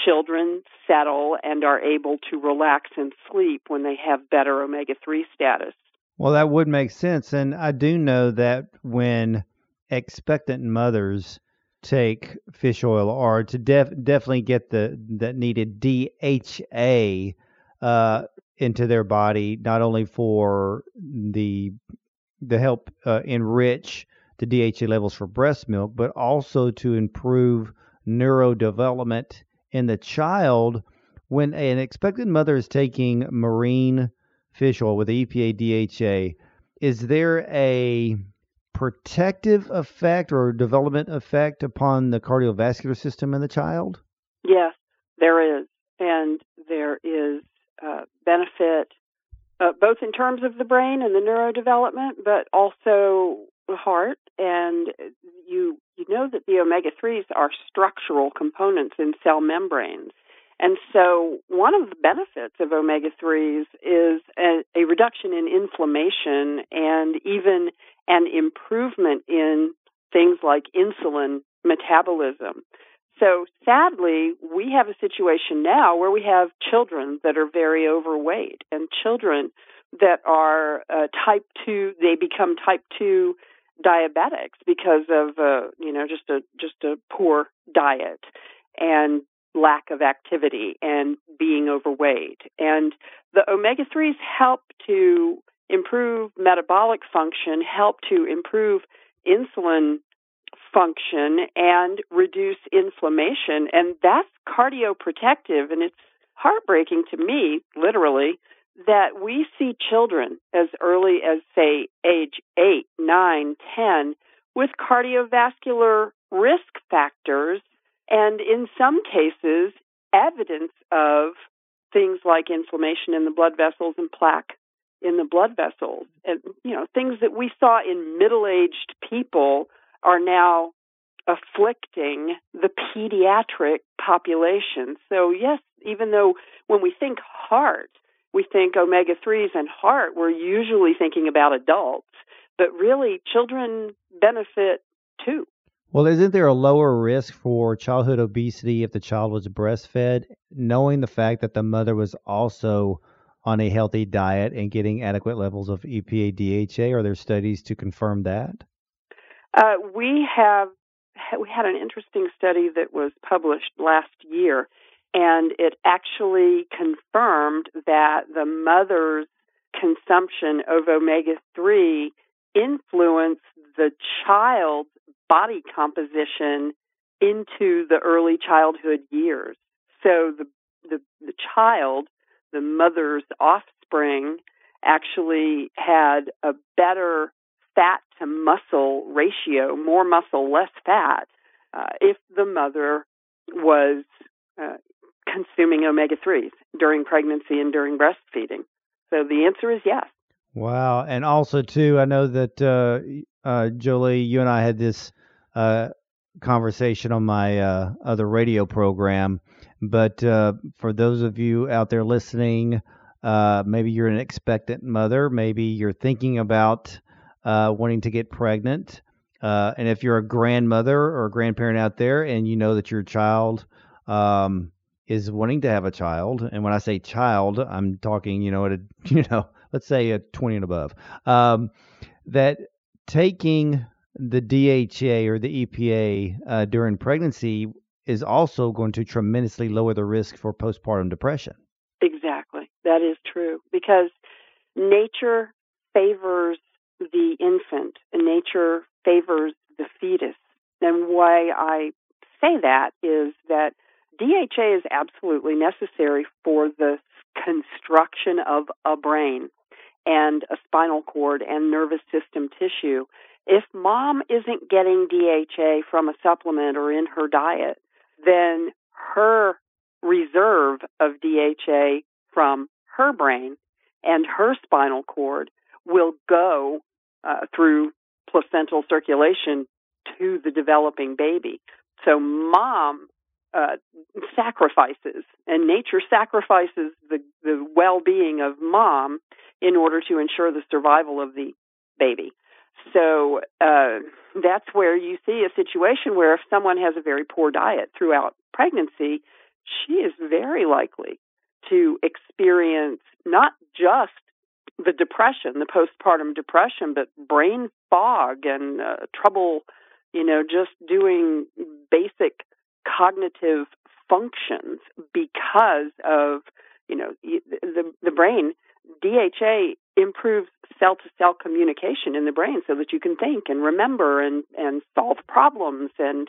children 0.05 0.63
settle 0.87 1.37
and 1.43 1.65
are 1.65 1.81
able 1.81 2.17
to 2.31 2.39
relax 2.39 2.91
and 2.97 3.13
sleep 3.31 3.63
when 3.69 3.83
they 3.83 3.97
have 3.97 4.31
better 4.31 4.63
omega 4.63 4.95
3 5.05 5.25
status. 5.35 5.75
Well, 6.19 6.33
that 6.33 6.49
would 6.49 6.69
make 6.69 6.91
sense. 6.91 7.33
And 7.33 7.55
I 7.55 7.73
do 7.73 7.99
know 7.99 8.31
that 8.31 8.67
when 8.83 9.45
expectant 9.91 10.65
mothers 10.65 11.39
take 11.83 12.37
fish 12.53 12.83
oil 12.83 13.09
or 13.09 13.45
to 13.45 13.59
def- 13.59 13.93
definitely 14.03 14.43
get 14.43 14.71
the 14.71 14.99
that 15.19 15.37
needed 15.37 15.79
DHA 15.81 17.35
uh, 17.81 18.23
into 18.57 18.87
their 18.87 19.05
body, 19.05 19.57
not 19.61 19.83
only 19.83 20.05
for 20.05 20.85
the 20.97 21.73
the 22.41 22.59
help 22.59 22.91
uh, 23.05 23.21
enrich 23.25 24.07
the 24.39 24.47
DHA 24.47 24.87
levels 24.87 25.15
for 25.15 25.27
breast 25.27 25.69
milk, 25.69 25.93
but 25.95 26.11
also 26.11 26.71
to 26.71 26.95
improve 26.95 27.73
neurodevelopment 28.07 29.43
in 29.77 29.87
the 29.87 29.97
child. 29.97 30.83
When 31.29 31.55
an 31.55 31.79
expectant 31.79 32.29
mother 32.29 32.57
is 32.57 32.69
taking 32.69 33.27
marine 33.31 34.11
fish 34.53 34.81
oil 34.81 34.97
with 34.97 35.09
EPA 35.09 35.57
DHA, 35.57 36.37
is 36.81 37.07
there 37.07 37.47
a 37.51 38.17
protective 38.73 39.71
effect 39.71 40.33
or 40.33 40.53
development 40.53 41.09
effect 41.09 41.63
upon 41.63 42.11
the 42.11 42.21
cardiovascular 42.21 42.97
system 42.97 43.35
in 43.35 43.41
the 43.41 43.49
child? 43.49 44.01
Yes, 44.45 44.75
there 45.19 45.61
is. 45.61 45.67
And 45.99 46.41
there 46.69 46.99
is 47.03 47.43
uh, 47.85 48.03
benefit 48.25 48.93
uh, 49.59 49.73
both 49.81 49.99
in 50.03 50.13
terms 50.13 50.43
of 50.45 50.59
the 50.59 50.65
brain 50.65 51.03
and 51.03 51.15
the 51.15 51.21
neurodevelopment, 51.21 52.23
but 52.25 52.49
also 52.53 53.47
the 53.69 53.77
heart. 53.77 54.19
And 54.39 54.89
you, 55.49 55.79
you 55.97 56.05
know 56.09 56.29
that 56.31 56.47
the 56.47 56.59
omega 56.59 56.91
3s 57.03 57.25
are 57.35 57.51
structural 57.69 58.31
components 58.31 58.97
in 58.99 59.13
cell 59.23 59.41
membranes. 59.41 60.13
And 60.59 60.79
so, 60.93 61.39
one 61.49 61.75
of 61.75 61.91
the 61.91 61.97
benefits 61.97 62.55
of 62.61 62.73
omega 62.73 63.09
3s 63.23 63.67
is 63.83 64.23
a, 64.39 64.63
a, 64.75 64.85
reduction 64.85 65.35
in 65.35 65.49
inflammation 65.49 66.65
and 66.73 67.17
even 67.27 67.71
an 68.09 68.27
improvement 68.27 69.25
in 69.29 69.75
things 70.13 70.39
like 70.43 70.65
insulin 70.75 71.41
metabolism. 71.63 72.63
So, 73.19 73.45
sadly, 73.67 74.33
we 74.55 74.73
have 74.73 74.89
a 74.89 74.95
situation 74.99 75.63
now 75.63 75.97
where 75.97 76.11
we 76.11 76.23
have 76.23 76.49
children 76.71 77.21
that 77.23 77.37
are 77.37 77.49
very 77.51 77.87
overweight 77.87 78.63
and 78.73 78.89
children 79.03 79.51
that 80.01 80.21
are 80.27 80.85
uh, 80.91 81.09
type 81.25 81.45
2, 81.65 81.95
they 82.01 82.17
become 82.19 82.57
type 82.57 82.83
2 82.99 83.35
diabetics 83.85 84.59
because 84.67 85.05
of 85.11 85.39
uh, 85.39 85.69
you 85.79 85.93
know 85.93 86.07
just 86.09 86.29
a 86.31 86.41
just 86.61 86.83
a 86.85 86.97
poor 87.11 87.47
diet 87.73 88.21
and 88.79 89.23
lack 89.55 89.91
of 89.91 90.03
activity 90.03 90.77
and 90.83 91.17
being 91.39 91.69
overweight. 91.69 92.43
And 92.59 92.95
the 93.33 93.51
omega 93.51 93.85
3s 93.85 94.17
help 94.39 94.61
to 94.87 95.43
improve 95.69 96.31
metabolic 96.39 97.01
function, 97.11 97.63
help 97.63 98.01
to 98.09 98.25
improve 98.25 98.83
insulin 99.27 99.97
function, 100.73 101.47
and 101.57 102.01
reduce 102.11 102.59
inflammation. 102.73 103.69
And 103.73 103.95
that's 104.03 104.29
cardioprotective. 104.47 105.73
And 105.73 105.83
it's 105.83 105.95
heartbreaking 106.35 107.05
to 107.11 107.17
me, 107.17 107.61
literally, 107.77 108.39
that 108.87 109.21
we 109.23 109.47
see 109.59 109.77
children 109.91 110.39
as 110.55 110.69
early 110.81 111.21
as, 111.25 111.41
say, 111.55 111.89
age 112.05 112.41
8, 112.59 112.87
9, 112.99 113.57
10 113.75 114.15
with 114.55 114.71
cardiovascular 114.79 116.11
risk 116.31 116.81
factors 116.91 117.61
and 118.09 118.41
in 118.41 118.69
some 118.79 119.01
cases, 119.05 119.73
evidence 120.13 120.73
of 120.93 121.33
things 121.93 122.21
like 122.25 122.51
inflammation 122.51 123.15
in 123.15 123.25
the 123.25 123.31
blood 123.31 123.53
vessels 123.57 123.95
and 123.99 124.11
plaque 124.11 124.53
in 125.03 125.17
the 125.17 125.25
blood 125.25 125.57
vessels. 125.57 126.07
And, 126.25 126.41
you 126.65 126.73
know, 126.73 126.87
things 126.95 127.15
that 127.21 127.37
we 127.37 127.51
saw 127.59 127.81
in 127.81 128.19
middle 128.19 128.47
aged 128.47 128.95
people 129.09 129.69
are 130.03 130.21
now 130.21 130.73
afflicting 131.27 132.37
the 132.55 132.69
pediatric 132.69 133.79
population. 134.01 134.97
So, 135.09 135.31
yes, 135.31 135.59
even 135.85 136.13
though 136.13 136.35
when 136.69 136.83
we 136.83 136.95
think 136.99 137.19
heart, 137.21 137.91
we 138.37 138.45
think 138.53 138.77
omega 138.77 139.15
3s 139.27 139.55
and 139.55 139.67
heart, 139.67 140.15
we're 140.15 140.29
usually 140.29 140.93
thinking 140.97 141.27
about 141.27 141.55
adults, 141.55 142.07
but 142.59 142.71
really 142.75 143.23
children 143.33 143.97
benefit 144.21 144.83
too. 145.25 145.47
Well, 145.91 146.07
isn't 146.07 146.33
there 146.33 146.47
a 146.47 146.53
lower 146.53 147.01
risk 147.01 147.33
for 147.33 147.77
childhood 147.77 148.19
obesity 148.19 148.83
if 148.83 148.93
the 148.93 149.01
child 149.01 149.33
was 149.33 149.49
breastfed, 149.49 150.25
knowing 150.51 151.01
the 151.01 151.07
fact 151.07 151.41
that 151.41 151.55
the 151.55 151.63
mother 151.63 151.95
was 151.95 152.15
also 152.27 153.01
on 153.45 153.59
a 153.59 153.71
healthy 153.71 154.05
diet 154.05 154.53
and 154.53 154.71
getting 154.71 155.03
adequate 155.03 155.39
levels 155.39 155.71
of 155.71 155.81
EPA 155.81 156.37
DHA? 156.37 156.95
Are 156.95 157.03
there 157.03 157.15
studies 157.15 157.63
to 157.63 157.75
confirm 157.75 158.25
that? 158.25 158.65
Uh, 159.57 159.77
we 159.95 160.29
have 160.37 160.69
we 161.41 161.49
had 161.49 161.65
an 161.65 161.77
interesting 161.77 162.29
study 162.37 162.69
that 162.75 162.93
was 162.93 163.13
published 163.27 163.71
last 163.79 164.13
year, 164.31 164.69
and 165.15 165.53
it 165.59 165.75
actually 165.85 166.67
confirmed 166.71 167.67
that 167.87 168.23
the 168.33 168.45
mother's 168.45 169.27
consumption 169.79 170.63
of 170.69 170.89
omega 170.89 171.35
three 171.55 172.13
influenced 172.55 173.43
the 173.77 173.91
child's 174.25 174.89
body 175.29 175.63
composition 175.75 176.73
into 177.21 177.87
the 177.89 177.99
early 178.03 178.37
childhood 178.39 179.01
years. 179.11 179.57
So 180.03 180.33
the, 180.37 180.47
the, 180.89 181.01
the 181.21 181.33
child, 181.55 182.09
the 182.53 182.61
mother's 182.61 183.25
offspring, 183.41 184.39
actually 184.85 185.71
had 185.77 186.31
a 186.43 186.53
better 186.77 187.33
fat 187.75 188.01
to 188.19 188.27
muscle 188.27 189.05
ratio, 189.07 189.77
more 189.77 190.05
muscle, 190.05 190.53
less 190.53 190.71
fat, 190.85 191.29
uh, 191.73 191.87
if 192.01 192.17
the 192.35 192.47
mother 192.47 193.05
was 193.53 194.05
uh, 194.61 194.77
consuming 195.27 195.85
omega 195.85 196.17
3s 196.17 196.51
during 196.79 197.05
pregnancy 197.05 197.61
and 197.61 197.73
during 197.73 197.99
breastfeeding. 197.99 198.65
So 199.11 199.25
the 199.29 199.45
answer 199.47 199.71
is 199.71 199.81
yes. 199.85 200.05
Wow. 200.55 201.05
And 201.07 201.25
also, 201.25 201.63
too, 201.63 201.99
I 201.99 202.07
know 202.07 202.27
that, 202.27 202.63
uh, 202.63 203.01
uh, 203.47 203.71
Jolie, 203.71 204.21
you 204.21 204.41
and 204.41 204.49
I 204.49 204.63
had 204.63 204.79
this 204.79 205.13
uh, 205.55 205.91
conversation 206.41 207.13
on 207.13 207.25
my 207.25 207.61
uh, 207.61 207.93
other 208.05 208.29
radio 208.29 208.67
program. 208.67 209.41
But 209.83 210.25
uh, 210.25 210.55
for 210.79 210.93
those 210.93 211.23
of 211.23 211.39
you 211.39 211.71
out 211.71 211.91
there 211.91 212.05
listening, 212.05 212.81
uh, 213.23 213.65
maybe 213.67 213.91
you're 213.91 214.09
an 214.09 214.19
expectant 214.19 214.83
mother, 214.83 215.29
maybe 215.29 215.65
you're 215.65 215.93
thinking 215.93 216.39
about 216.39 216.99
uh, 217.45 217.75
wanting 217.77 218.01
to 218.03 218.11
get 218.11 218.31
pregnant. 218.31 219.03
Uh, 219.43 219.75
and 219.77 219.89
if 219.89 220.03
you're 220.03 220.17
a 220.17 220.27
grandmother 220.27 220.99
or 220.99 221.27
a 221.27 221.31
grandparent 221.31 221.79
out 221.79 221.97
there 221.97 222.23
and 222.23 222.49
you 222.49 222.57
know 222.57 222.75
that 222.75 222.91
your 222.91 223.03
child 223.03 223.67
um, 224.07 224.73
is 225.07 225.31
wanting 225.31 225.61
to 225.63 225.69
have 225.69 225.85
a 225.85 225.91
child, 225.91 226.43
and 226.43 226.65
when 226.65 226.73
I 226.73 226.79
say 226.79 226.99
child, 226.99 227.59
I'm 227.59 227.99
talking, 227.99 228.43
you 228.43 228.51
know, 228.51 228.67
at 228.67 228.73
a, 228.73 228.81
you 229.05 229.25
know, 229.31 229.49
let's 229.73 229.87
say 229.87 230.11
a 230.11 230.19
20 230.19 230.57
and 230.57 230.65
above, 230.65 230.95
um, 231.27 231.71
that 232.27 232.59
taking 233.07 233.85
the 234.15 234.41
DHA 234.41 235.31
or 235.31 235.39
the 235.39 235.67
EPA 235.67 236.39
uh, 236.47 236.65
during 236.65 236.97
pregnancy 236.97 237.73
is 238.07 238.23
also 238.23 238.73
going 238.73 238.93
to 238.93 239.05
tremendously 239.05 239.69
lower 239.69 239.95
the 239.95 240.05
risk 240.05 240.37
for 240.37 240.55
postpartum 240.55 241.11
depression. 241.11 241.55
Exactly. 242.01 242.71
That 242.85 243.03
is 243.03 243.17
true 243.31 243.61
because 243.73 244.11
nature 244.77 245.53
favors 245.93 246.59
the 247.01 247.37
infant 247.41 247.97
and 248.13 248.25
nature 248.25 248.83
favors 249.05 249.53
the 249.77 249.87
fetus. 250.01 250.37
And 250.81 251.09
why 251.09 251.51
I 251.55 251.91
say 252.41 252.61
that 252.63 252.91
is 253.03 253.35
that 253.49 253.73
DHA 254.19 254.77
is 254.77 254.83
absolutely 254.91 255.55
necessary 255.55 256.27
for 256.45 256.69
the 256.69 256.99
construction 257.45 258.39
of 258.47 258.65
a 258.85 258.97
brain 258.97 259.49
and 260.05 260.45
a 260.51 260.57
spinal 260.65 261.03
cord 261.03 261.43
and 261.43 261.71
nervous 261.71 262.01
system 262.13 262.49
tissue. 262.59 263.05
If 263.47 263.65
mom 263.73 264.23
isn't 264.29 264.71
getting 264.71 265.09
DHA 265.11 265.83
from 265.91 266.09
a 266.09 266.15
supplement 266.23 266.77
or 266.77 266.93
in 266.93 267.07
her 267.07 267.29
diet, 267.29 267.81
then 268.25 268.71
her 269.15 269.55
reserve 270.03 270.81
of 271.01 271.21
DHA 271.21 272.01
from 272.33 272.69
her 272.97 273.13
brain 273.13 273.57
and 274.03 274.27
her 274.27 274.55
spinal 274.63 275.03
cord 275.03 275.51
will 275.85 276.13
go 276.29 276.81
uh, 277.25 277.47
through 277.55 277.93
placental 278.31 278.85
circulation 278.89 279.67
to 280.19 280.41
the 280.43 280.51
developing 280.51 281.17
baby. 281.17 281.61
So 282.05 282.21
mom 282.21 283.09
uh, 283.55 283.77
sacrifices, 284.35 285.25
and 285.47 285.67
nature 285.67 286.03
sacrifices 286.09 286.93
the, 287.09 287.19
the 287.43 287.67
well-being 287.75 288.41
of 288.41 288.55
mom 288.61 289.19
in 289.61 289.77
order 289.77 290.01
to 290.09 290.19
ensure 290.19 290.53
the 290.53 290.63
survival 290.71 291.21
of 291.21 291.35
the 291.35 291.53
baby. 291.99 292.31
So 292.93 293.41
uh, 293.61 293.99
that's 294.43 294.67
where 294.73 294.97
you 294.97 295.19
see 295.27 295.45
a 295.45 295.55
situation 295.55 296.15
where 296.15 296.35
if 296.35 296.41
someone 296.51 296.77
has 296.79 296.95
a 296.97 297.03
very 297.03 297.25
poor 297.25 297.51
diet 297.51 297.91
throughout 297.97 298.35
pregnancy, 298.53 299.23
she 299.65 299.95
is 299.95 300.13
very 300.21 300.67
likely 300.67 301.19
to 301.71 301.99
experience 302.03 303.01
not 303.25 303.53
just 303.77 304.13
the 304.79 304.93
depression, 304.93 305.55
the 305.55 305.67
postpartum 305.67 306.35
depression, 306.35 306.95
but 306.95 307.09
brain 307.29 307.69
fog 307.91 308.45
and 308.45 308.81
uh, 308.81 308.97
trouble, 309.15 309.61
you 310.13 310.25
know, 310.25 310.43
just 310.43 310.71
doing 310.87 311.47
basic 311.91 312.46
cognitive 312.87 313.67
functions 314.09 314.81
because 315.13 315.93
of, 316.05 316.43
you 316.89 316.97
know, 316.97 317.15
the 317.23 317.93
the 318.03 318.11
brain 318.11 318.53
DHA 319.03 319.75
improves 319.97 320.49
cell 320.79 320.97
to 320.97 321.11
cell 321.19 321.35
communication 321.35 322.15
in 322.15 322.25
the 322.25 322.33
brain 322.33 322.63
so 322.67 322.75
that 322.77 322.93
you 322.93 323.01
can 323.01 323.17
think 323.17 323.45
and 323.49 323.63
remember 323.63 324.21
and, 324.21 324.45
and 324.59 324.83
solve 324.95 325.19
problems. 325.29 325.91
And 325.99 326.29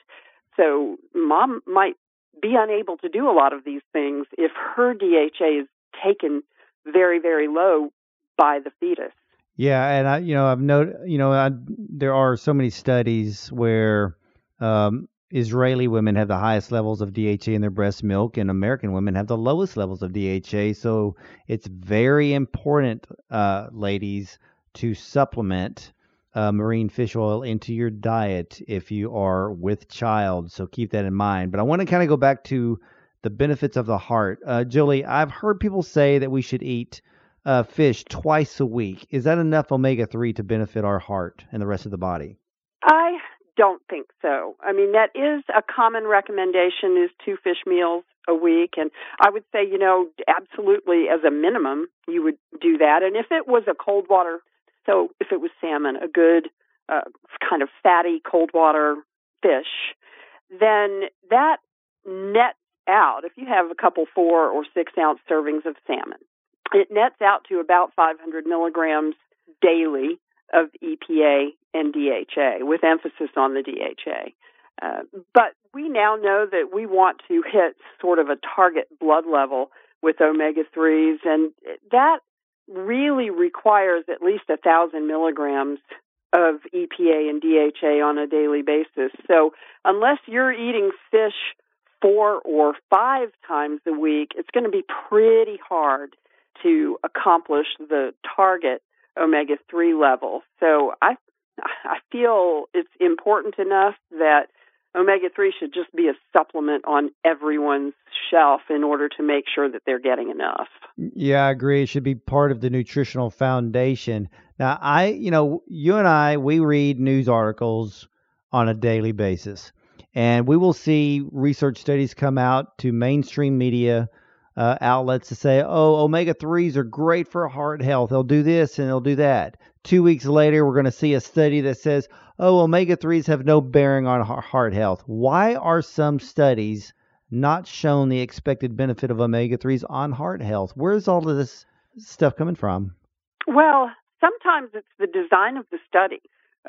so 0.56 0.98
mom 1.14 1.62
might 1.66 1.96
be 2.42 2.56
unable 2.58 2.98
to 2.98 3.10
do 3.10 3.30
a 3.30 3.34
lot 3.34 3.54
of 3.54 3.64
these 3.64 3.82
things 3.94 4.26
if 4.38 4.52
her 4.76 4.94
DHA 4.94 5.62
is 5.62 5.68
taken 6.04 6.44
very, 6.86 7.20
very 7.20 7.48
low 7.48 7.90
by 8.38 8.60
the 8.64 8.72
fetus. 8.80 9.14
Yeah, 9.56 9.88
and 9.90 10.08
I, 10.08 10.18
you 10.20 10.36
know, 10.36 10.46
I've 10.46 10.62
noted, 10.62 10.98
you 11.06 11.18
know, 11.18 11.32
I, 11.32 11.50
there 11.68 12.14
are 12.14 12.38
so 12.38 12.54
many 12.54 12.70
studies 12.70 13.52
where 13.52 14.16
um, 14.60 15.10
Israeli 15.32 15.88
women 15.88 16.16
have 16.16 16.30
the 16.30 16.38
highest 16.38 16.72
levels 16.72 17.02
of 17.02 17.14
DHA 17.14 17.52
in 17.52 17.62
their 17.62 17.70
breast 17.70 18.04
milk, 18.04 18.38
and 18.38 18.50
American 18.50 18.94
women 18.94 19.16
have 19.16 19.28
the 19.28 19.38
lowest 19.38 19.76
levels 19.76 20.02
of 20.02 20.14
DHA. 20.14 20.74
So 20.74 21.16
it's 21.48 21.68
very 21.68 22.34
important, 22.34 23.06
uh, 23.30 23.68
ladies, 23.72 24.40
to 24.76 24.94
supplement 24.94 25.92
uh, 26.34 26.52
marine 26.52 26.88
fish 26.88 27.16
oil 27.16 27.44
into 27.44 27.74
your 27.74 27.90
diet 27.90 28.62
if 28.68 28.92
you 28.92 29.16
are 29.16 29.52
with 29.52 29.90
child. 29.90 30.52
So 30.52 30.68
keep 30.68 30.92
that 30.92 31.06
in 31.06 31.14
mind. 31.14 31.52
But 31.52 31.60
I 31.60 31.64
want 31.64 31.82
to 31.82 31.86
kind 31.88 32.04
of 32.04 32.10
go 32.10 32.18
back 32.18 32.44
to 32.46 32.80
the 33.24 33.30
benefits 33.30 33.76
of 33.76 33.86
the 33.86 33.98
heart. 33.98 34.40
Uh, 34.46 34.64
Julie, 34.64 35.04
I've 35.04 35.32
heard 35.32 35.60
people 35.60 35.84
say 35.84 36.20
that 36.20 36.32
we 36.32 36.42
should 36.42 36.64
eat 36.64 37.02
uh, 37.46 37.64
fish 37.64 38.06
twice 38.06 38.60
a 38.60 38.66
week. 38.66 39.08
Is 39.10 39.24
that 39.24 39.40
enough 39.40 39.72
omega 39.72 40.06
3 40.06 40.34
to 40.34 40.44
benefit 40.44 40.86
our 40.86 41.00
heart 41.00 41.44
and 41.52 41.62
the 41.62 41.68
rest 41.68 41.86
of 41.86 41.92
the 41.92 41.98
body? 41.98 42.38
I 42.84 43.18
don't 43.58 43.82
think 43.90 44.08
so. 44.22 44.56
I 44.62 44.72
mean, 44.72 44.94
that 44.94 45.10
is 45.16 45.44
a 45.50 45.62
common 45.62 46.06
recommendation 46.06 46.96
is 46.98 47.10
two 47.26 47.38
fish 47.44 47.66
meals 47.66 48.04
a 48.28 48.36
week. 48.36 48.76
And 48.78 48.92
I 49.20 49.30
would 49.30 49.44
say, 49.52 49.64
you 49.64 49.78
know, 49.78 50.08
absolutely 50.28 51.06
as 51.12 51.24
a 51.26 51.32
minimum, 51.32 51.88
you 52.08 52.24
would 52.24 52.38
do 52.62 52.78
that. 52.78 53.02
And 53.04 53.16
if 53.16 53.28
it 53.32 53.48
was 53.48 53.64
a 53.68 53.74
cold 53.74 54.06
water, 54.10 54.40
so 54.86 55.10
if 55.20 55.32
it 55.32 55.42
was 55.42 55.52
salmon, 55.60 55.96
a 55.98 56.08
good 56.08 56.50
uh, 56.88 57.02
kind 57.50 57.62
of 57.62 57.70
fatty 57.82 58.22
cold 58.30 58.52
water 58.54 58.98
fish, 59.42 59.96
then 60.50 61.04
that 61.30 61.58
nets 62.06 62.58
out, 62.88 63.22
if 63.26 63.34
you 63.36 63.46
have 63.48 63.70
a 63.72 63.76
couple 63.76 64.06
four 64.14 64.50
or 64.50 64.64
six 64.74 64.94
ounce 64.98 65.20
servings 65.30 65.66
of 65.66 65.76
salmon, 65.86 66.20
it 66.74 66.90
nets 66.92 67.22
out 67.22 67.46
to 67.50 67.60
about 67.60 67.92
500 67.96 68.46
milligrams 68.46 69.16
daily 69.62 70.20
of 70.54 70.68
EPA 70.84 71.50
and 71.74 71.94
DHA, 71.94 72.66
with 72.66 72.84
emphasis 72.84 73.30
on 73.36 73.54
the 73.54 73.64
DHA. 73.64 74.32
Uh, 74.82 75.04
but 75.34 75.54
we 75.74 75.90
now 75.90 76.16
know 76.16 76.46
that 76.50 76.70
we 76.74 76.86
want 76.86 77.22
to 77.28 77.44
hit 77.52 77.76
sort 78.02 78.20
of 78.20 78.30
a 78.30 78.38
target 78.56 78.88
blood 79.00 79.26
level 79.32 79.72
with 80.02 80.22
omega 80.22 80.62
3s, 80.76 81.18
and 81.26 81.52
that 81.92 82.20
really 82.68 83.30
requires 83.30 84.04
at 84.10 84.22
least 84.22 84.44
a 84.50 84.58
thousand 84.58 85.08
milligrams 85.08 85.80
of 86.34 86.56
EPA 86.76 87.30
and 87.30 87.42
DHA 87.42 88.04
on 88.04 88.18
a 88.18 88.28
daily 88.28 88.62
basis. 88.62 89.12
So, 89.28 89.52
unless 89.86 90.20
you're 90.28 90.52
eating 90.52 90.92
fish 91.10 91.56
four 92.02 92.40
or 92.42 92.74
five 92.90 93.30
times 93.48 93.80
a 93.88 93.94
week, 93.94 94.34
it's 94.36 94.50
going 94.54 94.66
to 94.66 94.70
be 94.70 94.84
pretty 95.10 95.58
hard 95.68 96.16
to 96.64 96.98
accomplish 97.04 97.68
the 97.80 98.14
target 98.36 98.82
omega 99.20 99.56
3 99.70 99.94
level. 99.94 100.42
So 100.60 100.94
I 101.02 101.16
I 101.62 101.98
feel 102.12 102.66
it's 102.74 102.90
important 103.00 103.56
enough 103.58 103.96
that 104.12 104.48
omega 104.96 105.30
3 105.34 105.54
should 105.60 105.74
just 105.74 105.94
be 105.96 106.08
a 106.08 106.14
supplement 106.36 106.86
on 106.86 107.12
everyone's 107.26 107.94
shelf 108.32 108.62
in 108.70 108.84
order 108.84 109.10
to 109.10 109.24
make 109.24 109.46
sure 109.54 109.70
that 109.70 109.82
they're 109.86 110.00
getting 110.00 110.30
enough. 110.30 110.68
Yeah, 110.98 111.46
I 111.46 111.52
agree. 111.52 111.84
It 111.84 111.90
should 111.90 112.04
be 112.04 112.16
part 112.16 112.52
of 112.52 112.62
the 112.62 112.70
nutritional 112.70 113.30
foundation. 113.30 114.30
Now, 114.60 114.78
I, 114.82 115.08
you 115.08 115.32
know, 115.32 115.64
you 115.68 115.98
and 115.98 116.08
I, 116.08 116.38
we 116.38 116.60
read 116.60 117.00
news 117.00 117.30
articles 117.30 118.08
on 118.52 118.70
a 118.70 118.74
daily 118.74 119.12
basis, 119.12 119.72
and 120.16 120.48
we 120.48 120.58
will 120.58 120.74
see 120.74 121.24
research 121.32 121.78
studies 121.78 122.14
come 122.14 122.38
out 122.38 122.78
to 122.80 122.92
mainstream 122.92 123.58
media 123.58 124.10
uh, 124.56 124.76
outlets 124.82 125.30
to 125.30 125.36
say, 125.36 125.62
oh, 125.64 126.04
omega 126.04 126.34
3s 126.34 126.76
are 126.76 126.84
great 126.84 127.28
for 127.28 127.48
heart 127.48 127.82
health. 127.82 128.10
They'll 128.10 128.24
do 128.24 128.42
this 128.42 128.80
and 128.80 128.88
they'll 128.88 129.00
do 129.00 129.16
that. 129.18 129.58
Two 129.88 130.04
weeks 130.04 130.26
later, 130.26 130.66
we're 130.66 130.74
going 130.74 130.84
to 130.84 130.92
see 130.92 131.14
a 131.14 131.22
study 131.22 131.62
that 131.62 131.78
says, 131.78 132.10
oh, 132.40 132.60
omega 132.60 132.98
3s 132.98 133.26
have 133.28 133.46
no 133.46 133.62
bearing 133.62 134.06
on 134.06 134.20
heart 134.22 134.74
health. 134.74 135.02
Why 135.06 135.56
are 135.56 135.82
some 135.82 136.20
studies 136.20 136.92
not 137.32 137.66
shown 137.66 138.10
the 138.10 138.20
expected 138.20 138.76
benefit 138.76 139.12
of 139.12 139.22
omega 139.22 139.58
3s 139.58 139.86
on 139.90 140.12
heart 140.12 140.42
health? 140.42 140.74
Where's 140.76 141.08
all 141.08 141.26
of 141.30 141.38
this 141.38 141.66
stuff 141.98 142.36
coming 142.36 142.56
from? 142.56 142.96
Well, 143.48 143.90
sometimes 144.20 144.72
it's 144.74 144.92
the 145.00 145.08
design 145.08 145.56
of 145.56 145.66
the 145.72 145.78
study. 145.88 146.20